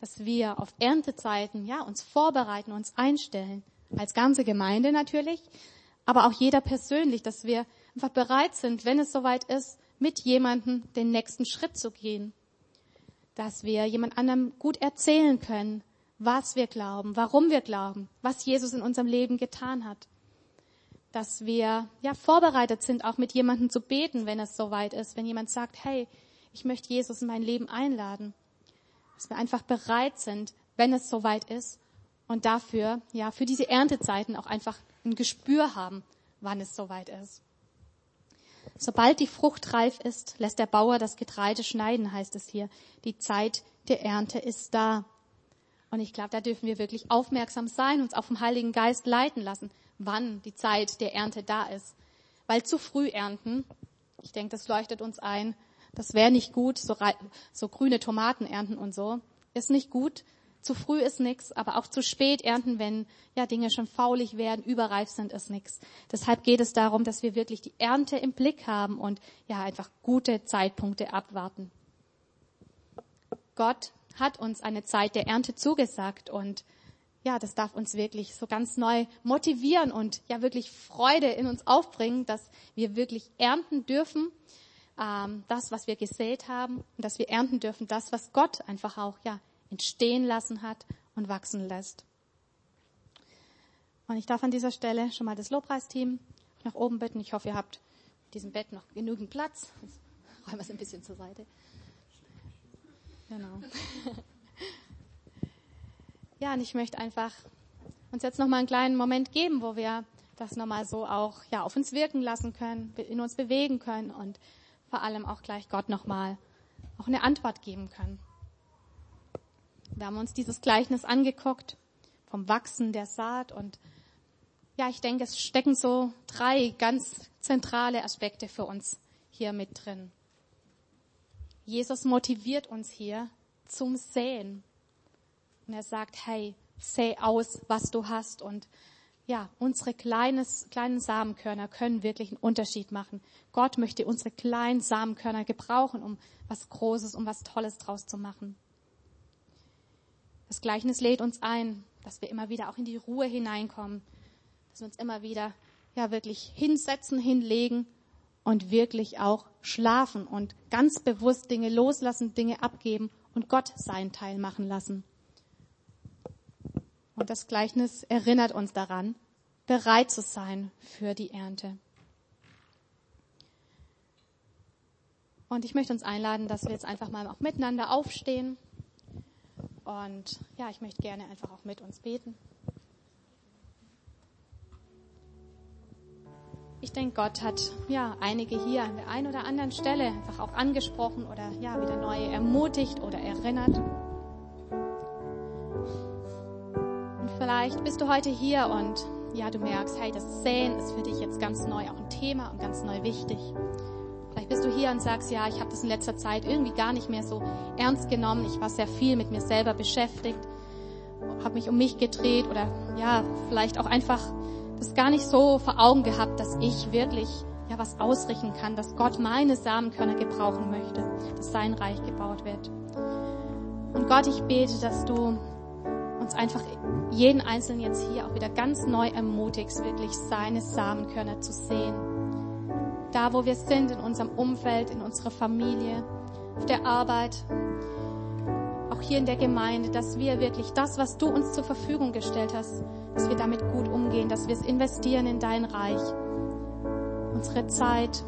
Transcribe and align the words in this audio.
dass 0.00 0.24
wir 0.24 0.60
auf 0.60 0.74
Erntezeiten, 0.78 1.66
ja, 1.66 1.82
uns 1.82 2.02
vorbereiten, 2.02 2.72
uns 2.72 2.92
einstellen. 2.96 3.62
Als 3.96 4.14
ganze 4.14 4.44
Gemeinde 4.44 4.92
natürlich, 4.92 5.40
aber 6.06 6.26
auch 6.26 6.32
jeder 6.32 6.60
persönlich, 6.60 7.22
dass 7.22 7.44
wir 7.44 7.66
einfach 7.94 8.08
bereit 8.08 8.54
sind, 8.54 8.84
wenn 8.84 8.98
es 8.98 9.12
soweit 9.12 9.44
ist, 9.44 9.78
mit 9.98 10.20
jemandem 10.20 10.84
den 10.94 11.10
nächsten 11.10 11.44
Schritt 11.44 11.76
zu 11.76 11.90
gehen. 11.90 12.32
Dass 13.34 13.64
wir 13.64 13.84
jemand 13.84 14.16
anderem 14.16 14.52
gut 14.58 14.78
erzählen 14.78 15.38
können, 15.38 15.82
was 16.18 16.56
wir 16.56 16.66
glauben, 16.66 17.16
warum 17.16 17.50
wir 17.50 17.60
glauben, 17.60 18.08
was 18.22 18.44
Jesus 18.46 18.72
in 18.72 18.80
unserem 18.80 19.06
Leben 19.06 19.36
getan 19.36 19.84
hat. 19.84 20.08
Dass 21.12 21.44
wir, 21.44 21.88
ja, 22.00 22.14
vorbereitet 22.14 22.82
sind, 22.82 23.04
auch 23.04 23.18
mit 23.18 23.32
jemandem 23.32 23.68
zu 23.68 23.80
beten, 23.80 24.24
wenn 24.24 24.40
es 24.40 24.56
soweit 24.56 24.94
ist, 24.94 25.16
wenn 25.16 25.26
jemand 25.26 25.50
sagt, 25.50 25.84
hey, 25.84 26.08
ich 26.54 26.64
möchte 26.64 26.88
Jesus 26.88 27.20
in 27.20 27.28
mein 27.28 27.42
Leben 27.42 27.68
einladen 27.68 28.32
dass 29.16 29.30
wir 29.30 29.36
einfach 29.36 29.62
bereit 29.62 30.18
sind, 30.18 30.54
wenn 30.76 30.92
es 30.92 31.08
soweit 31.08 31.50
ist 31.50 31.80
und 32.28 32.44
dafür, 32.44 33.00
ja, 33.12 33.30
für 33.30 33.46
diese 33.46 33.68
Erntezeiten 33.68 34.36
auch 34.36 34.46
einfach 34.46 34.78
ein 35.06 35.14
Gespür 35.14 35.74
haben, 35.74 36.02
wann 36.40 36.60
es 36.60 36.76
soweit 36.76 37.08
ist. 37.08 37.42
Sobald 38.78 39.20
die 39.20 39.26
Frucht 39.26 39.72
reif 39.72 40.00
ist, 40.00 40.38
lässt 40.38 40.58
der 40.58 40.66
Bauer 40.66 40.98
das 40.98 41.16
Getreide 41.16 41.64
schneiden, 41.64 42.12
heißt 42.12 42.34
es 42.34 42.48
hier. 42.48 42.68
Die 43.04 43.16
Zeit 43.16 43.62
der 43.88 44.02
Ernte 44.02 44.38
ist 44.38 44.74
da. 44.74 45.04
Und 45.90 46.00
ich 46.00 46.12
glaube, 46.12 46.30
da 46.30 46.40
dürfen 46.40 46.66
wir 46.66 46.78
wirklich 46.78 47.10
aufmerksam 47.10 47.68
sein, 47.68 48.02
uns 48.02 48.12
auf 48.12 48.26
dem 48.26 48.40
Heiligen 48.40 48.72
Geist 48.72 49.06
leiten 49.06 49.42
lassen, 49.42 49.70
wann 49.98 50.42
die 50.42 50.54
Zeit 50.54 51.00
der 51.00 51.14
Ernte 51.14 51.42
da 51.42 51.64
ist. 51.66 51.94
Weil 52.46 52.64
zu 52.64 52.76
früh 52.78 53.08
ernten, 53.08 53.64
ich 54.22 54.32
denke, 54.32 54.50
das 54.50 54.68
leuchtet 54.68 55.00
uns 55.00 55.18
ein, 55.18 55.54
das 55.94 56.12
wäre 56.12 56.30
nicht 56.30 56.52
gut, 56.52 56.78
so, 56.78 56.96
so 57.52 57.68
grüne 57.68 57.98
Tomaten 57.98 58.44
ernten 58.44 58.76
und 58.76 58.94
so. 58.94 59.20
Ist 59.54 59.70
nicht 59.70 59.90
gut. 59.90 60.24
Zu 60.66 60.74
früh 60.74 61.00
ist 61.00 61.20
nix, 61.20 61.52
aber 61.52 61.76
auch 61.76 61.86
zu 61.86 62.02
spät 62.02 62.42
ernten, 62.42 62.80
wenn 62.80 63.06
ja 63.36 63.46
Dinge 63.46 63.70
schon 63.70 63.86
faulig 63.86 64.36
werden, 64.36 64.64
überreif 64.64 65.08
sind, 65.08 65.32
ist 65.32 65.48
nix. 65.48 65.78
Deshalb 66.10 66.42
geht 66.42 66.60
es 66.60 66.72
darum, 66.72 67.04
dass 67.04 67.22
wir 67.22 67.36
wirklich 67.36 67.60
die 67.60 67.72
Ernte 67.78 68.16
im 68.16 68.32
Blick 68.32 68.66
haben 68.66 68.98
und 68.98 69.20
ja 69.46 69.62
einfach 69.62 69.88
gute 70.02 70.44
Zeitpunkte 70.44 71.12
abwarten. 71.12 71.70
Gott 73.54 73.92
hat 74.18 74.40
uns 74.40 74.60
eine 74.60 74.82
Zeit 74.82 75.14
der 75.14 75.28
Ernte 75.28 75.54
zugesagt 75.54 76.30
und 76.30 76.64
ja, 77.22 77.38
das 77.38 77.54
darf 77.54 77.76
uns 77.76 77.94
wirklich 77.94 78.34
so 78.34 78.48
ganz 78.48 78.76
neu 78.76 79.06
motivieren 79.22 79.92
und 79.92 80.20
ja 80.26 80.42
wirklich 80.42 80.72
Freude 80.72 81.28
in 81.28 81.46
uns 81.46 81.64
aufbringen, 81.68 82.26
dass 82.26 82.50
wir 82.74 82.96
wirklich 82.96 83.30
ernten 83.38 83.86
dürfen 83.86 84.32
ähm, 85.00 85.44
das, 85.46 85.70
was 85.70 85.86
wir 85.86 85.94
gesät 85.94 86.48
haben 86.48 86.78
und 86.78 87.04
dass 87.04 87.20
wir 87.20 87.28
ernten 87.28 87.60
dürfen, 87.60 87.86
das, 87.86 88.10
was 88.10 88.32
Gott 88.32 88.68
einfach 88.68 88.98
auch 88.98 89.14
ja 89.22 89.38
entstehen 89.70 90.24
lassen 90.24 90.62
hat 90.62 90.86
und 91.14 91.28
wachsen 91.28 91.66
lässt. 91.66 92.04
Und 94.08 94.16
ich 94.16 94.26
darf 94.26 94.44
an 94.44 94.50
dieser 94.50 94.70
Stelle 94.70 95.10
schon 95.12 95.24
mal 95.24 95.34
das 95.34 95.50
Lobpreisteam 95.50 96.18
nach 96.64 96.74
oben 96.74 96.98
bitten. 96.98 97.20
Ich 97.20 97.32
hoffe, 97.32 97.48
ihr 97.48 97.54
habt 97.54 97.80
in 98.26 98.30
diesem 98.32 98.52
Bett 98.52 98.72
noch 98.72 98.86
genügend 98.94 99.30
Platz. 99.30 99.72
Jetzt 99.82 99.98
räumen 100.46 100.58
wir 100.58 100.62
es 100.62 100.70
ein 100.70 100.76
bisschen 100.76 101.02
zur 101.02 101.16
Seite. 101.16 101.46
Genau. 103.28 103.60
Ja, 106.38 106.52
und 106.52 106.60
ich 106.60 106.74
möchte 106.74 106.98
einfach 106.98 107.32
uns 108.12 108.22
jetzt 108.22 108.38
noch 108.38 108.46
mal 108.46 108.58
einen 108.58 108.66
kleinen 108.66 108.94
Moment 108.96 109.32
geben, 109.32 109.62
wo 109.62 109.74
wir 109.74 110.04
das 110.36 110.54
nochmal 110.54 110.84
so 110.84 111.06
auch 111.06 111.42
ja 111.50 111.62
auf 111.62 111.76
uns 111.76 111.92
wirken 111.92 112.20
lassen 112.20 112.52
können, 112.52 112.92
in 113.08 113.20
uns 113.20 113.36
bewegen 113.36 113.78
können 113.78 114.10
und 114.10 114.38
vor 114.90 115.02
allem 115.02 115.24
auch 115.24 115.42
gleich 115.42 115.70
Gott 115.70 115.88
nochmal 115.88 116.36
auch 116.98 117.06
eine 117.06 117.22
Antwort 117.22 117.62
geben 117.62 117.88
können. 117.88 118.18
Wir 119.96 120.06
haben 120.06 120.18
uns 120.18 120.34
dieses 120.34 120.60
Gleichnis 120.60 121.06
angeguckt 121.06 121.78
vom 122.26 122.46
Wachsen 122.48 122.92
der 122.92 123.06
Saat 123.06 123.50
und 123.50 123.78
ja, 124.76 124.90
ich 124.90 125.00
denke, 125.00 125.24
es 125.24 125.40
stecken 125.40 125.74
so 125.74 126.12
drei 126.26 126.74
ganz 126.78 127.30
zentrale 127.40 128.04
Aspekte 128.04 128.46
für 128.46 128.66
uns 128.66 129.00
hier 129.30 129.54
mit 129.54 129.70
drin. 129.72 130.12
Jesus 131.64 132.04
motiviert 132.04 132.66
uns 132.66 132.90
hier 132.90 133.30
zum 133.66 133.96
Säen. 133.96 134.62
Und 135.66 135.72
er 135.72 135.82
sagt, 135.82 136.26
hey, 136.26 136.54
säh 136.78 137.16
aus, 137.18 137.62
was 137.66 137.90
du 137.90 138.06
hast 138.06 138.42
und 138.42 138.68
ja, 139.26 139.48
unsere 139.58 139.94
kleines, 139.94 140.68
kleinen 140.70 141.00
Samenkörner 141.00 141.68
können 141.68 142.02
wirklich 142.02 142.32
einen 142.32 142.40
Unterschied 142.40 142.92
machen. 142.92 143.22
Gott 143.50 143.78
möchte 143.78 144.04
unsere 144.04 144.30
kleinen 144.30 144.82
Samenkörner 144.82 145.44
gebrauchen, 145.44 146.02
um 146.02 146.18
was 146.48 146.68
Großes, 146.68 147.14
um 147.14 147.24
was 147.24 147.42
Tolles 147.44 147.78
draus 147.78 148.06
zu 148.06 148.18
machen. 148.18 148.56
Das 150.48 150.60
Gleichnis 150.60 151.00
lädt 151.00 151.20
uns 151.20 151.42
ein, 151.42 151.84
dass 152.04 152.20
wir 152.20 152.30
immer 152.30 152.48
wieder 152.48 152.68
auch 152.68 152.78
in 152.78 152.84
die 152.84 152.96
Ruhe 152.96 153.26
hineinkommen, 153.26 154.02
dass 154.70 154.80
wir 154.80 154.86
uns 154.86 154.96
immer 154.96 155.22
wieder 155.22 155.52
ja 155.94 156.10
wirklich 156.10 156.52
hinsetzen, 156.54 157.18
hinlegen 157.18 157.86
und 158.44 158.70
wirklich 158.70 159.18
auch 159.18 159.46
schlafen 159.60 160.26
und 160.26 160.54
ganz 160.70 161.00
bewusst 161.00 161.50
Dinge 161.50 161.68
loslassen, 161.68 162.34
Dinge 162.34 162.62
abgeben 162.62 163.10
und 163.34 163.48
Gott 163.48 163.72
seinen 163.76 164.12
Teil 164.12 164.38
machen 164.38 164.68
lassen. 164.68 165.02
Und 167.16 167.30
das 167.30 167.48
Gleichnis 167.48 168.04
erinnert 168.04 168.52
uns 168.52 168.72
daran, 168.72 169.16
bereit 169.66 170.10
zu 170.10 170.22
sein 170.22 170.70
für 170.78 171.14
die 171.14 171.30
Ernte. 171.30 171.76
Und 175.48 175.64
ich 175.64 175.74
möchte 175.74 175.92
uns 175.92 176.02
einladen, 176.02 176.48
dass 176.48 176.64
wir 176.64 176.72
jetzt 176.72 176.84
einfach 176.84 177.08
mal 177.08 177.26
auch 177.26 177.40
miteinander 177.40 177.90
aufstehen. 177.90 178.56
Und 179.86 180.40
ja, 180.58 180.68
ich 180.68 180.80
möchte 180.80 181.00
gerne 181.00 181.24
einfach 181.30 181.50
auch 181.52 181.64
mit 181.64 181.80
uns 181.80 182.00
beten. 182.00 182.34
Ich 186.80 186.92
denke, 186.92 187.14
Gott 187.14 187.42
hat 187.42 187.72
ja 187.88 188.16
einige 188.20 188.62
hier 188.64 188.82
an 188.82 188.96
der 188.96 189.08
einen 189.08 189.28
oder 189.28 189.44
anderen 189.44 189.70
Stelle 189.70 190.06
einfach 190.08 190.40
auch 190.40 190.52
angesprochen 190.54 191.24
oder 191.26 191.50
ja 191.60 191.80
wieder 191.80 191.96
neu 191.96 192.16
ermutigt 192.16 193.00
oder 193.00 193.18
erinnert. 193.18 193.78
Und 197.20 197.30
vielleicht 197.38 197.82
bist 197.84 198.00
du 198.00 198.08
heute 198.08 198.28
hier 198.28 198.66
und 198.68 199.06
ja, 199.34 199.50
du 199.50 199.58
merkst, 199.58 200.00
hey, 200.00 200.10
das 200.10 200.42
Säen 200.42 200.76
ist 200.78 200.92
für 200.92 201.02
dich 201.02 201.20
jetzt 201.20 201.38
ganz 201.38 201.66
neu 201.66 201.84
auch 201.84 201.96
ein 201.96 202.10
Thema 202.10 202.50
und 202.50 202.60
ganz 202.60 202.82
neu 202.82 203.02
wichtig. 203.04 203.38
Vielleicht 204.46 204.62
bist 204.62 204.64
du 204.64 204.78
hier 204.78 204.90
und 204.90 205.02
sagst, 205.02 205.30
ja, 205.30 205.48
ich 205.48 205.60
habe 205.60 205.70
das 205.70 205.82
in 205.82 205.88
letzter 205.88 206.16
Zeit 206.16 206.44
irgendwie 206.44 206.72
gar 206.72 206.92
nicht 206.92 207.10
mehr 207.10 207.22
so 207.22 207.42
ernst 207.76 208.08
genommen. 208.08 208.46
Ich 208.46 208.60
war 208.60 208.68
sehr 208.68 208.86
viel 208.86 209.16
mit 209.16 209.30
mir 209.30 209.40
selber 209.40 209.74
beschäftigt, 209.74 210.38
habe 211.42 211.54
mich 211.54 211.68
um 211.68 211.76
mich 211.76 211.98
gedreht 211.98 212.46
oder 212.48 212.68
ja, 212.96 213.24
vielleicht 213.48 213.78
auch 213.78 213.86
einfach 213.86 214.20
das 214.78 214.94
gar 214.94 215.10
nicht 215.10 215.26
so 215.26 215.58
vor 215.58 215.80
Augen 215.80 216.04
gehabt, 216.04 216.38
dass 216.38 216.56
ich 216.60 216.92
wirklich 216.92 217.28
ja 217.70 217.78
was 217.78 217.98
ausrichten 217.98 218.52
kann, 218.60 218.76
dass 218.76 218.94
Gott 218.94 219.18
meine 219.18 219.56
Samenkörner 219.56 220.14
gebrauchen 220.14 220.70
möchte, 220.70 221.02
dass 221.36 221.50
sein 221.50 221.74
Reich 221.74 222.00
gebaut 222.04 222.44
wird. 222.44 222.70
Und 223.94 224.06
Gott, 224.08 224.26
ich 224.28 224.42
bete, 224.42 224.78
dass 224.80 225.04
du 225.06 225.38
uns 226.20 226.34
einfach 226.34 226.62
jeden 227.10 227.40
Einzelnen 227.40 227.80
jetzt 227.80 228.06
hier 228.12 228.26
auch 228.26 228.34
wieder 228.34 228.48
ganz 228.48 228.86
neu 228.86 229.08
ermutigst, 229.08 229.82
wirklich 229.82 230.12
seine 230.12 230.60
Samenkörner 230.60 231.40
zu 231.40 231.52
sehen. 231.52 231.94
Da, 233.16 233.32
wo 233.32 233.46
wir 233.46 233.54
sind, 233.54 233.90
in 233.90 233.98
unserem 233.98 234.28
Umfeld, 234.28 234.90
in 234.90 235.00
unserer 235.00 235.30
Familie, 235.30 236.04
auf 236.54 236.66
der 236.66 236.84
Arbeit, 236.84 237.34
auch 238.90 239.00
hier 239.00 239.16
in 239.16 239.24
der 239.24 239.36
Gemeinde, 239.36 239.88
dass 239.88 240.18
wir 240.18 240.38
wirklich 240.38 240.68
das, 240.72 240.98
was 240.98 241.16
du 241.16 241.28
uns 241.28 241.54
zur 241.54 241.64
Verfügung 241.64 242.12
gestellt 242.12 242.52
hast, 242.54 242.84
dass 243.14 243.30
wir 243.30 243.36
damit 243.36 243.60
gut 243.72 243.88
umgehen, 243.88 244.28
dass 244.28 244.48
wir 244.48 244.54
es 244.54 244.60
investieren 244.60 245.26
in 245.26 245.40
dein 245.40 245.64
Reich. 245.64 246.02
Unsere 247.32 247.66
Zeit, 247.68 248.22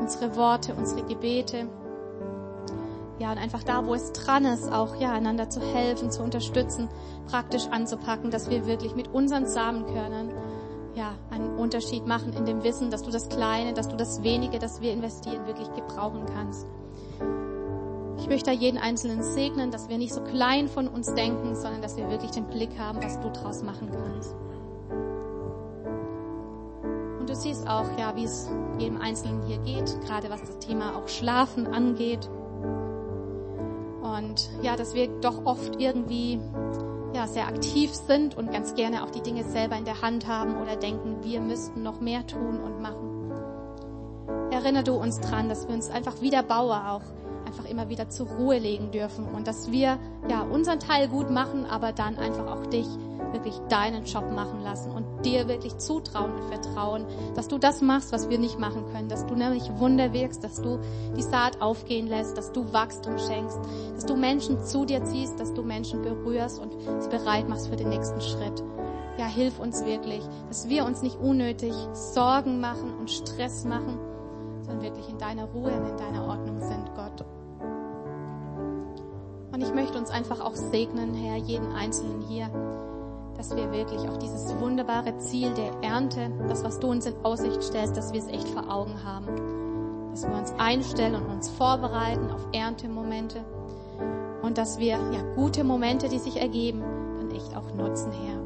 unsere 0.00 0.34
Worte, 0.34 0.74
unsere 0.74 1.04
Gebete. 1.04 1.68
Ja, 3.20 3.30
und 3.30 3.38
einfach 3.38 3.62
da, 3.62 3.86
wo 3.86 3.94
es 3.94 4.10
dran 4.10 4.44
ist, 4.44 4.72
auch 4.72 4.96
ja, 4.96 5.12
einander 5.12 5.50
zu 5.50 5.60
helfen, 5.60 6.10
zu 6.10 6.24
unterstützen, 6.24 6.88
praktisch 7.30 7.68
anzupacken, 7.68 8.32
dass 8.32 8.50
wir 8.50 8.66
wirklich 8.66 8.96
mit 8.96 9.06
unseren 9.06 9.46
Samenkörnern 9.46 10.32
ja, 10.96 11.14
einen 11.30 11.56
Unterschied 11.56 12.06
machen 12.06 12.32
in 12.32 12.46
dem 12.46 12.64
Wissen, 12.64 12.90
dass 12.90 13.02
du 13.02 13.10
das 13.10 13.28
Kleine, 13.28 13.74
dass 13.74 13.88
du 13.88 13.96
das 13.96 14.22
Wenige, 14.22 14.58
das 14.58 14.80
wir 14.80 14.92
investieren, 14.92 15.46
wirklich 15.46 15.70
gebrauchen 15.74 16.24
kannst. 16.34 16.66
Ich 18.18 18.28
möchte 18.28 18.50
jeden 18.50 18.78
Einzelnen 18.78 19.22
segnen, 19.22 19.70
dass 19.70 19.90
wir 19.90 19.98
nicht 19.98 20.14
so 20.14 20.22
klein 20.22 20.68
von 20.68 20.88
uns 20.88 21.14
denken, 21.14 21.54
sondern 21.54 21.82
dass 21.82 21.98
wir 21.98 22.08
wirklich 22.10 22.30
den 22.30 22.46
Blick 22.46 22.70
haben, 22.78 23.02
was 23.02 23.20
du 23.20 23.30
draus 23.30 23.62
machen 23.62 23.90
kannst. 23.92 24.34
Und 27.20 27.28
du 27.28 27.34
siehst 27.34 27.68
auch, 27.68 27.86
ja, 27.98 28.16
wie 28.16 28.24
es 28.24 28.48
jedem 28.78 28.98
Einzelnen 28.98 29.42
hier 29.42 29.58
geht, 29.58 30.00
gerade 30.06 30.30
was 30.30 30.40
das 30.40 30.58
Thema 30.60 30.96
auch 30.96 31.08
Schlafen 31.08 31.66
angeht. 31.66 32.30
Und 34.02 34.48
ja, 34.62 34.76
dass 34.76 34.94
wir 34.94 35.08
doch 35.20 35.44
oft 35.44 35.78
irgendwie 35.78 36.40
ja, 37.16 37.26
sehr 37.26 37.48
aktiv 37.48 37.94
sind 37.94 38.36
und 38.36 38.52
ganz 38.52 38.74
gerne 38.74 39.02
auch 39.02 39.10
die 39.10 39.22
Dinge 39.22 39.42
selber 39.44 39.76
in 39.76 39.86
der 39.86 40.02
Hand 40.02 40.26
haben 40.26 40.60
oder 40.60 40.76
denken, 40.76 41.24
wir 41.24 41.40
müssten 41.40 41.82
noch 41.82 42.00
mehr 42.00 42.26
tun 42.26 42.60
und 42.60 42.82
machen. 42.82 43.32
Erinnere 44.50 44.84
du 44.84 44.94
uns 44.94 45.18
dran, 45.20 45.48
dass 45.48 45.66
wir 45.66 45.74
uns 45.74 45.88
einfach 45.88 46.20
wie 46.20 46.28
der 46.30 46.42
Bauer 46.42 46.90
auch 46.90 47.46
einfach 47.46 47.64
immer 47.64 47.88
wieder 47.88 48.10
zur 48.10 48.26
Ruhe 48.26 48.58
legen 48.58 48.90
dürfen 48.90 49.26
und 49.26 49.48
dass 49.48 49.72
wir 49.72 49.98
ja 50.28 50.42
unseren 50.42 50.78
Teil 50.78 51.08
gut 51.08 51.30
machen, 51.30 51.64
aber 51.64 51.92
dann 51.92 52.18
einfach 52.18 52.48
auch 52.48 52.66
dich 52.66 52.86
wirklich 53.36 53.58
deinen 53.68 54.04
Job 54.04 54.32
machen 54.32 54.62
lassen 54.62 54.90
und 54.90 55.24
dir 55.24 55.46
wirklich 55.48 55.76
zutrauen 55.76 56.32
und 56.32 56.44
vertrauen, 56.44 57.04
dass 57.34 57.48
du 57.48 57.58
das 57.58 57.82
machst, 57.82 58.12
was 58.12 58.30
wir 58.30 58.38
nicht 58.38 58.58
machen 58.58 58.86
können, 58.92 59.08
dass 59.08 59.26
du 59.26 59.34
nämlich 59.34 59.70
Wunder 59.78 60.12
wirkst, 60.12 60.42
dass 60.42 60.60
du 60.60 60.80
die 61.16 61.22
Saat 61.22 61.60
aufgehen 61.60 62.06
lässt, 62.06 62.36
dass 62.38 62.52
du 62.52 62.72
Wachstum 62.72 63.18
schenkst, 63.18 63.58
dass 63.94 64.06
du 64.06 64.16
Menschen 64.16 64.64
zu 64.64 64.84
dir 64.84 65.04
ziehst, 65.04 65.38
dass 65.38 65.52
du 65.52 65.62
Menschen 65.62 66.02
berührst 66.02 66.58
und 66.58 66.72
sie 67.02 67.08
bereit 67.08 67.48
machst 67.48 67.68
für 67.68 67.76
den 67.76 67.90
nächsten 67.90 68.20
Schritt. 68.20 68.64
Ja, 69.18 69.26
hilf 69.26 69.58
uns 69.58 69.84
wirklich, 69.84 70.22
dass 70.48 70.68
wir 70.68 70.84
uns 70.84 71.02
nicht 71.02 71.18
unnötig 71.18 71.72
Sorgen 71.92 72.60
machen 72.60 72.94
und 72.98 73.10
Stress 73.10 73.64
machen, 73.64 73.98
sondern 74.62 74.82
wirklich 74.82 75.08
in 75.08 75.18
deiner 75.18 75.44
Ruhe 75.44 75.72
und 75.72 75.88
in 75.88 75.96
deiner 75.96 76.26
Ordnung 76.26 76.58
sind, 76.60 76.94
Gott. 76.94 77.24
Und 79.56 79.62
ich 79.62 79.72
möchte 79.72 79.96
uns 79.96 80.10
einfach 80.10 80.40
auch 80.40 80.54
segnen, 80.54 81.14
Herr, 81.14 81.36
jeden 81.36 81.72
Einzelnen 81.72 82.20
hier, 82.20 82.50
dass 83.36 83.54
wir 83.54 83.70
wirklich 83.72 84.08
auch 84.08 84.16
dieses 84.16 84.58
wunderbare 84.58 85.16
Ziel 85.18 85.52
der 85.54 85.72
Ernte, 85.82 86.30
das, 86.48 86.64
was 86.64 86.78
du 86.78 86.88
uns 86.88 87.06
in 87.06 87.14
Aussicht 87.22 87.62
stellst, 87.62 87.96
dass 87.96 88.12
wir 88.12 88.20
es 88.20 88.28
echt 88.28 88.48
vor 88.48 88.70
Augen 88.70 89.04
haben. 89.04 89.26
Dass 90.10 90.26
wir 90.26 90.34
uns 90.34 90.52
einstellen 90.58 91.14
und 91.14 91.26
uns 91.26 91.48
vorbereiten 91.50 92.30
auf 92.30 92.46
Erntemomente. 92.52 93.44
Und 94.42 94.58
dass 94.58 94.78
wir 94.78 94.86
ja 94.86 95.22
gute 95.34 95.64
Momente, 95.64 96.08
die 96.08 96.18
sich 96.18 96.36
ergeben, 96.36 96.82
dann 97.18 97.30
echt 97.30 97.56
auch 97.56 97.74
nutzen, 97.74 98.12
Herr. 98.12 98.40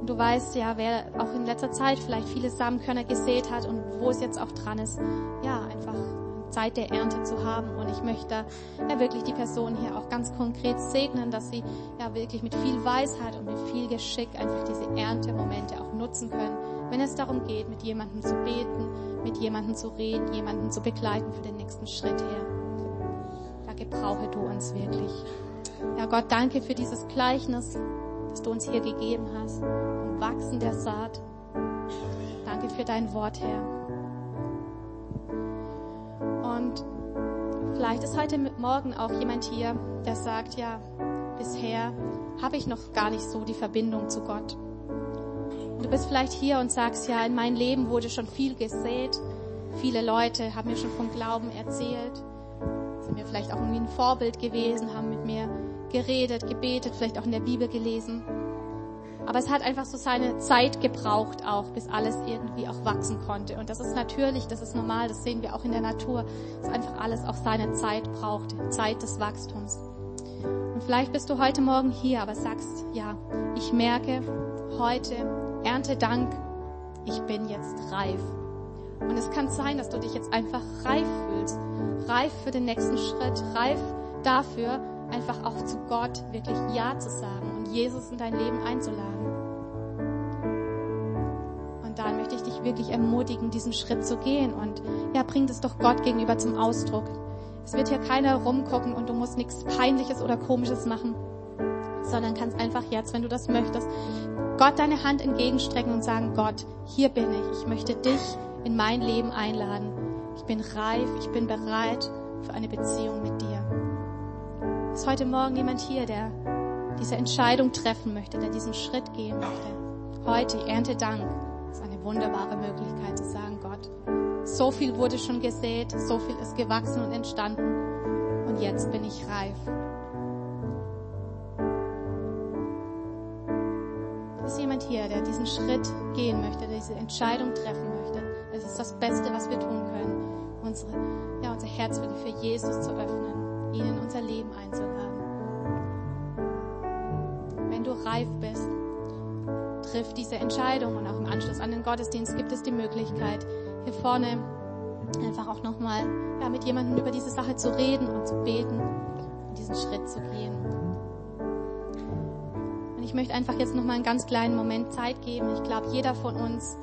Und 0.00 0.08
du 0.08 0.16
weißt 0.16 0.56
ja, 0.56 0.76
wer 0.76 1.04
auch 1.18 1.34
in 1.34 1.46
letzter 1.46 1.70
Zeit 1.70 1.98
vielleicht 1.98 2.28
viele 2.28 2.50
Samenkörner 2.50 3.04
gesät 3.04 3.50
hat 3.50 3.68
und 3.68 3.82
wo 4.00 4.10
es 4.10 4.20
jetzt 4.20 4.40
auch 4.40 4.50
dran 4.52 4.78
ist, 4.78 4.98
ja, 5.44 5.60
einfach 5.70 5.94
Zeit 6.50 6.76
der 6.76 6.90
Ernte 6.90 7.22
zu 7.22 7.44
haben. 7.44 7.76
Und 7.76 7.88
ich 7.90 8.02
möchte 8.02 8.44
ja 8.88 9.00
wirklich 9.00 9.22
die 9.22 9.32
Person 9.32 9.76
hier 9.76 9.96
auch 9.96 10.08
ganz 10.08 10.34
konkret 10.36 10.80
segnen, 10.80 11.30
dass 11.30 11.50
sie 11.50 11.62
ja 11.98 12.14
wirklich 12.14 12.42
mit 12.42 12.54
viel 12.54 12.84
Weisheit 12.84 13.36
und 13.36 13.46
mit 13.46 13.58
viel 13.72 13.88
Geschick 13.88 14.28
einfach 14.38 14.64
diese 14.64 14.88
Erntemomente 14.96 15.80
auch 15.80 15.92
nutzen 15.92 16.30
können, 16.30 16.56
wenn 16.90 17.00
es 17.00 17.14
darum 17.14 17.44
geht, 17.46 17.68
mit 17.68 17.82
jemandem 17.82 18.22
zu 18.22 18.34
beten, 18.44 18.88
mit 19.22 19.36
jemandem 19.38 19.74
zu 19.74 19.88
reden, 19.88 20.32
jemanden 20.32 20.70
zu 20.70 20.80
begleiten 20.80 21.32
für 21.32 21.42
den 21.42 21.56
nächsten 21.56 21.86
Schritt 21.86 22.20
her. 22.20 22.46
Da 23.66 23.72
gebrauche 23.74 24.28
du 24.28 24.40
uns 24.40 24.74
wirklich. 24.74 25.12
Ja, 25.96 26.06
Gott, 26.06 26.26
danke 26.28 26.60
für 26.62 26.74
dieses 26.74 27.06
Gleichnis, 27.08 27.78
das 28.30 28.42
du 28.42 28.50
uns 28.50 28.68
hier 28.68 28.80
gegeben 28.80 29.26
hast, 29.38 29.60
vom 29.60 30.20
Wachsen 30.20 30.58
der 30.58 30.74
Saat. 30.74 31.20
Danke 32.44 32.68
für 32.70 32.84
dein 32.84 33.12
Wort, 33.12 33.40
Herr. 33.40 34.07
Und 36.58 36.84
vielleicht 37.76 38.02
ist 38.02 38.18
heute 38.20 38.36
Morgen 38.58 38.92
auch 38.92 39.12
jemand 39.12 39.44
hier, 39.44 39.76
der 40.04 40.16
sagt, 40.16 40.58
ja, 40.58 40.80
bisher 41.38 41.92
habe 42.42 42.56
ich 42.56 42.66
noch 42.66 42.92
gar 42.92 43.10
nicht 43.10 43.22
so 43.22 43.44
die 43.44 43.54
Verbindung 43.54 44.08
zu 44.08 44.22
Gott. 44.22 44.56
Und 44.56 45.84
du 45.84 45.88
bist 45.88 46.06
vielleicht 46.06 46.32
hier 46.32 46.58
und 46.58 46.72
sagst, 46.72 47.08
ja, 47.08 47.24
in 47.24 47.36
meinem 47.36 47.54
Leben 47.54 47.88
wurde 47.90 48.10
schon 48.10 48.26
viel 48.26 48.56
gesät. 48.56 49.20
Viele 49.80 50.04
Leute 50.04 50.56
haben 50.56 50.68
mir 50.68 50.76
schon 50.76 50.90
vom 50.90 51.12
Glauben 51.12 51.50
erzählt, 51.52 52.16
sind 53.02 53.14
mir 53.14 53.24
vielleicht 53.24 53.52
auch 53.52 53.58
irgendwie 53.58 53.78
ein 53.78 53.88
Vorbild 53.88 54.40
gewesen, 54.40 54.92
haben 54.92 55.10
mit 55.10 55.24
mir 55.24 55.48
geredet, 55.92 56.48
gebetet, 56.48 56.92
vielleicht 56.96 57.18
auch 57.18 57.24
in 57.24 57.32
der 57.32 57.40
Bibel 57.40 57.68
gelesen. 57.68 58.24
Aber 59.28 59.40
es 59.40 59.50
hat 59.50 59.60
einfach 59.60 59.84
so 59.84 59.98
seine 59.98 60.38
Zeit 60.38 60.80
gebraucht 60.80 61.46
auch, 61.46 61.64
bis 61.74 61.86
alles 61.90 62.16
irgendwie 62.26 62.66
auch 62.66 62.82
wachsen 62.86 63.18
konnte. 63.26 63.58
Und 63.58 63.68
das 63.68 63.78
ist 63.78 63.94
natürlich, 63.94 64.46
das 64.46 64.62
ist 64.62 64.74
normal, 64.74 65.08
das 65.08 65.22
sehen 65.22 65.42
wir 65.42 65.54
auch 65.54 65.66
in 65.66 65.72
der 65.72 65.82
Natur, 65.82 66.24
dass 66.62 66.72
einfach 66.72 66.98
alles 66.98 67.22
auch 67.26 67.34
seine 67.34 67.74
Zeit 67.74 68.10
braucht, 68.14 68.54
Zeit 68.70 69.02
des 69.02 69.20
Wachstums. 69.20 69.78
Und 70.72 70.82
vielleicht 70.82 71.12
bist 71.12 71.28
du 71.28 71.36
heute 71.36 71.60
Morgen 71.60 71.90
hier, 71.90 72.22
aber 72.22 72.34
sagst, 72.34 72.86
ja, 72.94 73.18
ich 73.54 73.70
merke 73.70 74.22
heute, 74.78 75.14
ernte 75.62 75.96
Dank, 75.96 76.34
ich 77.04 77.20
bin 77.24 77.50
jetzt 77.50 77.76
reif. 77.92 78.20
Und 79.00 79.18
es 79.18 79.30
kann 79.30 79.50
sein, 79.50 79.76
dass 79.76 79.90
du 79.90 79.98
dich 79.98 80.14
jetzt 80.14 80.32
einfach 80.32 80.62
reif 80.84 81.06
fühlst. 81.28 81.58
Reif 82.08 82.32
für 82.44 82.50
den 82.50 82.64
nächsten 82.64 82.96
Schritt, 82.96 83.44
reif 83.54 83.78
dafür, 84.22 84.80
einfach 85.10 85.44
auch 85.44 85.66
zu 85.66 85.76
Gott 85.90 86.22
wirklich 86.32 86.56
Ja 86.74 86.98
zu 86.98 87.10
sagen 87.10 87.58
und 87.58 87.74
Jesus 87.74 88.10
in 88.10 88.16
dein 88.16 88.32
Leben 88.32 88.62
einzuladen. 88.62 89.17
Dann 91.98 92.16
möchte 92.16 92.36
ich 92.36 92.42
dich 92.42 92.62
wirklich 92.62 92.90
ermutigen, 92.90 93.50
diesen 93.50 93.72
Schritt 93.72 94.06
zu 94.06 94.18
gehen 94.18 94.54
und 94.54 94.80
ja, 95.14 95.24
bring 95.24 95.48
das 95.48 95.60
doch 95.60 95.80
Gott 95.80 96.04
gegenüber 96.04 96.38
zum 96.38 96.56
Ausdruck. 96.56 97.02
Es 97.64 97.72
wird 97.72 97.88
hier 97.88 97.98
keiner 97.98 98.36
rumgucken 98.36 98.94
und 98.94 99.08
du 99.08 99.14
musst 99.14 99.36
nichts 99.36 99.64
Peinliches 99.64 100.22
oder 100.22 100.36
Komisches 100.36 100.86
machen, 100.86 101.16
sondern 102.02 102.34
kannst 102.34 102.56
einfach 102.60 102.84
jetzt, 102.88 103.12
wenn 103.14 103.22
du 103.22 103.28
das 103.28 103.48
möchtest, 103.48 103.88
Gott 104.58 104.78
deine 104.78 105.02
Hand 105.02 105.20
entgegenstrecken 105.20 105.92
und 105.92 106.04
sagen, 106.04 106.34
Gott, 106.36 106.64
hier 106.86 107.08
bin 107.08 107.32
ich. 107.32 107.60
Ich 107.60 107.66
möchte 107.66 107.96
dich 107.96 108.20
in 108.62 108.76
mein 108.76 109.00
Leben 109.00 109.32
einladen. 109.32 109.90
Ich 110.36 110.44
bin 110.44 110.60
reif, 110.60 111.08
ich 111.18 111.28
bin 111.30 111.48
bereit 111.48 112.08
für 112.42 112.54
eine 112.54 112.68
Beziehung 112.68 113.24
mit 113.24 113.42
dir. 113.42 113.60
Ist 114.94 115.08
heute 115.08 115.26
Morgen 115.26 115.56
jemand 115.56 115.80
hier, 115.80 116.06
der 116.06 116.30
diese 117.00 117.16
Entscheidung 117.16 117.72
treffen 117.72 118.14
möchte, 118.14 118.38
der 118.38 118.50
diesen 118.50 118.72
Schritt 118.72 119.12
gehen 119.14 119.36
möchte? 119.40 120.24
Heute, 120.24 120.64
Erntedank, 120.68 121.22
ist 121.22 121.47
wunderbare 122.02 122.56
Möglichkeit 122.56 123.18
zu 123.18 123.24
sagen, 123.24 123.58
Gott, 123.62 123.90
so 124.44 124.70
viel 124.70 124.96
wurde 124.96 125.18
schon 125.18 125.40
gesät, 125.40 125.92
so 125.92 126.18
viel 126.18 126.36
ist 126.36 126.56
gewachsen 126.56 127.04
und 127.04 127.12
entstanden 127.12 128.46
und 128.46 128.60
jetzt 128.60 128.90
bin 128.90 129.04
ich 129.04 129.24
reif. 129.28 129.56
Ist 134.46 134.58
jemand 134.58 134.82
hier, 134.82 135.08
der 135.08 135.20
diesen 135.20 135.46
Schritt 135.46 135.86
gehen 136.14 136.40
möchte, 136.40 136.66
der 136.66 136.78
diese 136.78 136.94
Entscheidung 136.94 137.52
treffen 137.52 137.86
möchte? 138.00 138.22
Es 138.52 138.64
ist 138.64 138.78
das 138.78 138.94
Beste, 138.94 139.30
was 139.32 139.50
wir 139.50 139.58
tun 139.60 139.82
können, 139.92 140.58
unsere, 140.62 140.92
ja, 141.42 141.52
unser 141.52 141.66
Herz 141.66 142.00
wirklich 142.00 142.34
für 142.34 142.42
Jesus 142.42 142.80
zu 142.80 142.90
öffnen, 142.92 143.74
ihn 143.74 143.84
in 143.84 143.98
unser 143.98 144.22
Leben 144.22 144.48
einzuladen. 144.52 145.18
Wenn 147.68 147.84
du 147.84 147.92
reif 147.92 148.28
bist, 148.40 148.68
triff 149.82 150.14
diese 150.14 150.36
Entscheidung 150.36 150.96
und 150.96 151.06
auch 151.06 151.18
im 151.18 151.26
Anschluss 151.26 151.60
an 151.60 151.70
den 151.70 151.82
Gottesdienst 151.82 152.36
gibt 152.36 152.52
es 152.52 152.62
die 152.62 152.72
Möglichkeit, 152.72 153.46
hier 153.84 153.92
vorne 153.92 154.38
einfach 155.24 155.48
auch 155.48 155.62
nochmal 155.62 156.04
ja, 156.40 156.48
mit 156.48 156.64
jemandem 156.64 156.98
über 156.98 157.10
diese 157.10 157.30
Sache 157.30 157.56
zu 157.56 157.74
reden 157.76 158.08
und 158.08 158.26
zu 158.26 158.34
beten 158.44 158.80
und 158.80 159.58
diesen 159.58 159.74
Schritt 159.74 160.08
zu 160.08 160.20
gehen. 160.20 160.54
Und 162.96 163.02
ich 163.02 163.14
möchte 163.14 163.34
einfach 163.34 163.58
jetzt 163.58 163.74
nochmal 163.74 163.96
einen 163.96 164.04
ganz 164.04 164.26
kleinen 164.26 164.56
Moment 164.56 164.92
Zeit 164.92 165.20
geben. 165.22 165.54
Ich 165.54 165.62
glaube, 165.62 165.88
jeder 165.92 166.14
von 166.14 166.36
uns 166.36 166.76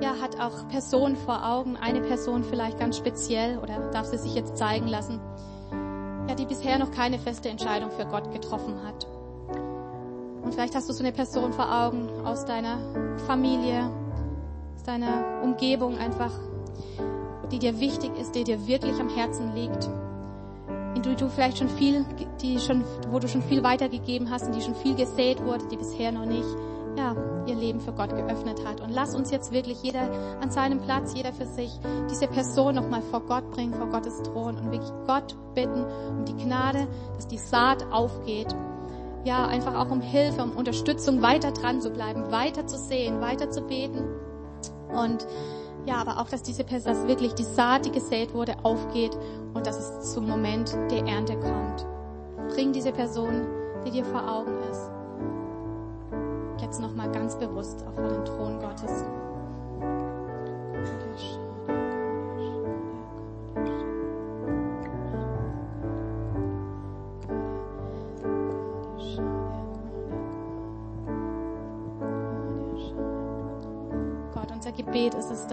ja, 0.00 0.14
hat 0.20 0.40
auch 0.40 0.68
Personen 0.68 1.16
vor 1.16 1.46
Augen, 1.46 1.76
eine 1.76 2.00
Person 2.00 2.44
vielleicht 2.44 2.78
ganz 2.78 2.96
speziell 2.96 3.58
oder 3.58 3.90
darf 3.90 4.06
sie 4.06 4.18
sich 4.18 4.34
jetzt 4.34 4.56
zeigen 4.56 4.88
lassen, 4.88 5.20
ja, 6.28 6.34
die 6.34 6.46
bisher 6.46 6.78
noch 6.78 6.90
keine 6.90 7.18
feste 7.18 7.48
Entscheidung 7.48 7.90
für 7.90 8.06
Gott 8.06 8.32
getroffen 8.32 8.82
hat. 8.86 9.06
Und 10.46 10.54
vielleicht 10.54 10.76
hast 10.76 10.88
du 10.88 10.92
so 10.92 11.02
eine 11.02 11.10
Person 11.10 11.52
vor 11.52 11.66
Augen 11.68 12.08
aus 12.24 12.44
deiner 12.44 12.78
Familie, 13.26 13.90
aus 14.76 14.84
deiner 14.84 15.42
Umgebung 15.42 15.98
einfach, 15.98 16.30
die 17.50 17.58
dir 17.58 17.80
wichtig 17.80 18.16
ist, 18.16 18.36
die 18.36 18.44
dir 18.44 18.64
wirklich 18.64 18.94
am 19.00 19.08
Herzen 19.08 19.56
liegt, 19.56 19.90
in 20.94 21.02
die 21.02 21.16
du 21.16 21.28
vielleicht 21.28 21.58
schon 21.58 21.68
viel, 21.68 22.04
die 22.40 22.60
schon, 22.60 22.84
wo 23.10 23.18
du 23.18 23.26
schon 23.26 23.42
viel 23.42 23.64
weitergegeben 23.64 24.30
hast 24.30 24.46
und 24.46 24.54
die 24.54 24.60
schon 24.60 24.76
viel 24.76 24.94
gesät 24.94 25.44
wurde, 25.44 25.66
die 25.66 25.76
bisher 25.76 26.12
noch 26.12 26.26
nicht, 26.26 26.46
ja, 26.96 27.16
ihr 27.46 27.56
Leben 27.56 27.80
für 27.80 27.92
Gott 27.92 28.10
geöffnet 28.10 28.64
hat. 28.64 28.80
Und 28.80 28.90
lass 28.90 29.16
uns 29.16 29.32
jetzt 29.32 29.50
wirklich 29.50 29.82
jeder 29.82 30.08
an 30.40 30.52
seinem 30.52 30.80
Platz, 30.80 31.12
jeder 31.12 31.32
für 31.32 31.46
sich, 31.46 31.72
diese 32.08 32.28
Person 32.28 32.76
nochmal 32.76 33.02
vor 33.02 33.22
Gott 33.22 33.50
bringen, 33.50 33.74
vor 33.74 33.88
Gottes 33.88 34.22
Thron 34.22 34.58
und 34.58 34.70
wirklich 34.70 34.92
Gott 35.08 35.36
bitten 35.56 35.84
um 36.08 36.24
die 36.24 36.36
Gnade, 36.36 36.86
dass 37.16 37.26
die 37.26 37.38
Saat 37.38 37.84
aufgeht. 37.90 38.54
Ja, 39.26 39.44
einfach 39.44 39.74
auch 39.74 39.90
um 39.90 40.00
Hilfe, 40.00 40.40
um 40.44 40.52
Unterstützung, 40.52 41.20
weiter 41.20 41.50
dran 41.50 41.80
zu 41.80 41.90
bleiben, 41.90 42.30
weiter 42.30 42.64
zu 42.64 42.78
sehen, 42.78 43.20
weiter 43.20 43.50
zu 43.50 43.60
beten. 43.60 44.04
Und 44.88 45.26
ja, 45.84 45.96
aber 45.96 46.20
auch, 46.20 46.28
dass 46.28 46.44
diese 46.44 46.62
Person, 46.62 46.92
dass 46.92 47.08
wirklich 47.08 47.34
die 47.34 47.42
Saat, 47.42 47.86
die 47.86 47.90
gesät 47.90 48.34
wurde, 48.34 48.54
aufgeht 48.62 49.18
und 49.52 49.66
dass 49.66 49.80
es 49.80 50.12
zum 50.12 50.28
Moment 50.28 50.72
der 50.92 51.04
Ernte 51.08 51.36
kommt. 51.40 51.84
Bring 52.54 52.72
diese 52.72 52.92
Person, 52.92 53.48
die 53.84 53.90
dir 53.90 54.04
vor 54.04 54.30
Augen 54.30 54.52
ist, 54.70 54.90
jetzt 56.62 56.80
nochmal 56.80 57.10
ganz 57.10 57.36
bewusst 57.36 57.84
auf 57.84 57.96
den 57.96 58.24
Thron 58.24 58.60
Gottes. 58.60 59.04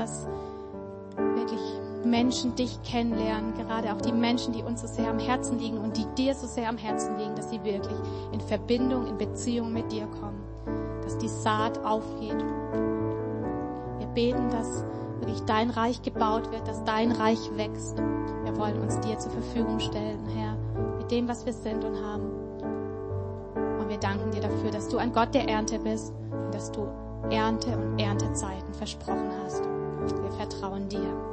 Dass 0.03 0.27
wirklich 1.35 1.61
Menschen 2.03 2.55
dich 2.55 2.81
kennenlernen, 2.83 3.53
gerade 3.53 3.93
auch 3.93 4.01
die 4.01 4.11
Menschen, 4.11 4.51
die 4.53 4.61
uns 4.61 4.81
so 4.81 4.87
sehr 4.87 5.09
am 5.09 5.19
Herzen 5.19 5.57
liegen 5.57 5.77
und 5.77 5.95
die 5.95 6.05
dir 6.17 6.35
so 6.35 6.45
sehr 6.45 6.67
am 6.67 6.77
Herzen 6.77 7.17
liegen, 7.17 7.35
dass 7.35 7.49
sie 7.49 7.63
wirklich 7.63 7.97
in 8.33 8.41
Verbindung, 8.41 9.07
in 9.07 9.17
Beziehung 9.17 9.71
mit 9.71 9.89
dir 9.91 10.05
kommen, 10.19 10.43
dass 11.03 11.17
die 11.17 11.29
Saat 11.29 11.83
aufgeht. 11.85 12.43
Wir 13.99 14.07
beten, 14.07 14.49
dass 14.49 14.83
wirklich 15.19 15.41
dein 15.45 15.69
Reich 15.69 16.01
gebaut 16.01 16.51
wird, 16.51 16.67
dass 16.67 16.83
dein 16.83 17.13
Reich 17.13 17.49
wächst. 17.55 17.97
Wir 18.43 18.57
wollen 18.57 18.81
uns 18.81 18.99
dir 18.99 19.17
zur 19.17 19.31
Verfügung 19.31 19.79
stellen, 19.79 20.25
Herr, 20.35 20.57
mit 20.97 21.09
dem, 21.11 21.29
was 21.29 21.45
wir 21.45 21.53
sind 21.53 21.85
und 21.85 21.95
haben. 22.03 22.29
Und 23.79 23.87
wir 23.87 23.97
danken 23.97 24.31
dir 24.31 24.41
dafür, 24.41 24.71
dass 24.71 24.89
du 24.89 24.97
ein 24.97 25.13
Gott 25.13 25.33
der 25.33 25.47
Ernte 25.47 25.79
bist 25.79 26.13
und 26.29 26.53
dass 26.53 26.69
du 26.73 26.85
Ernte 27.29 27.77
und 27.77 27.99
Erntezeiten 27.99 28.73
versprochen 28.73 29.31
hast. 29.43 29.72
Wir 30.11 30.31
vertrauen 30.33 30.89
dir. 30.89 31.32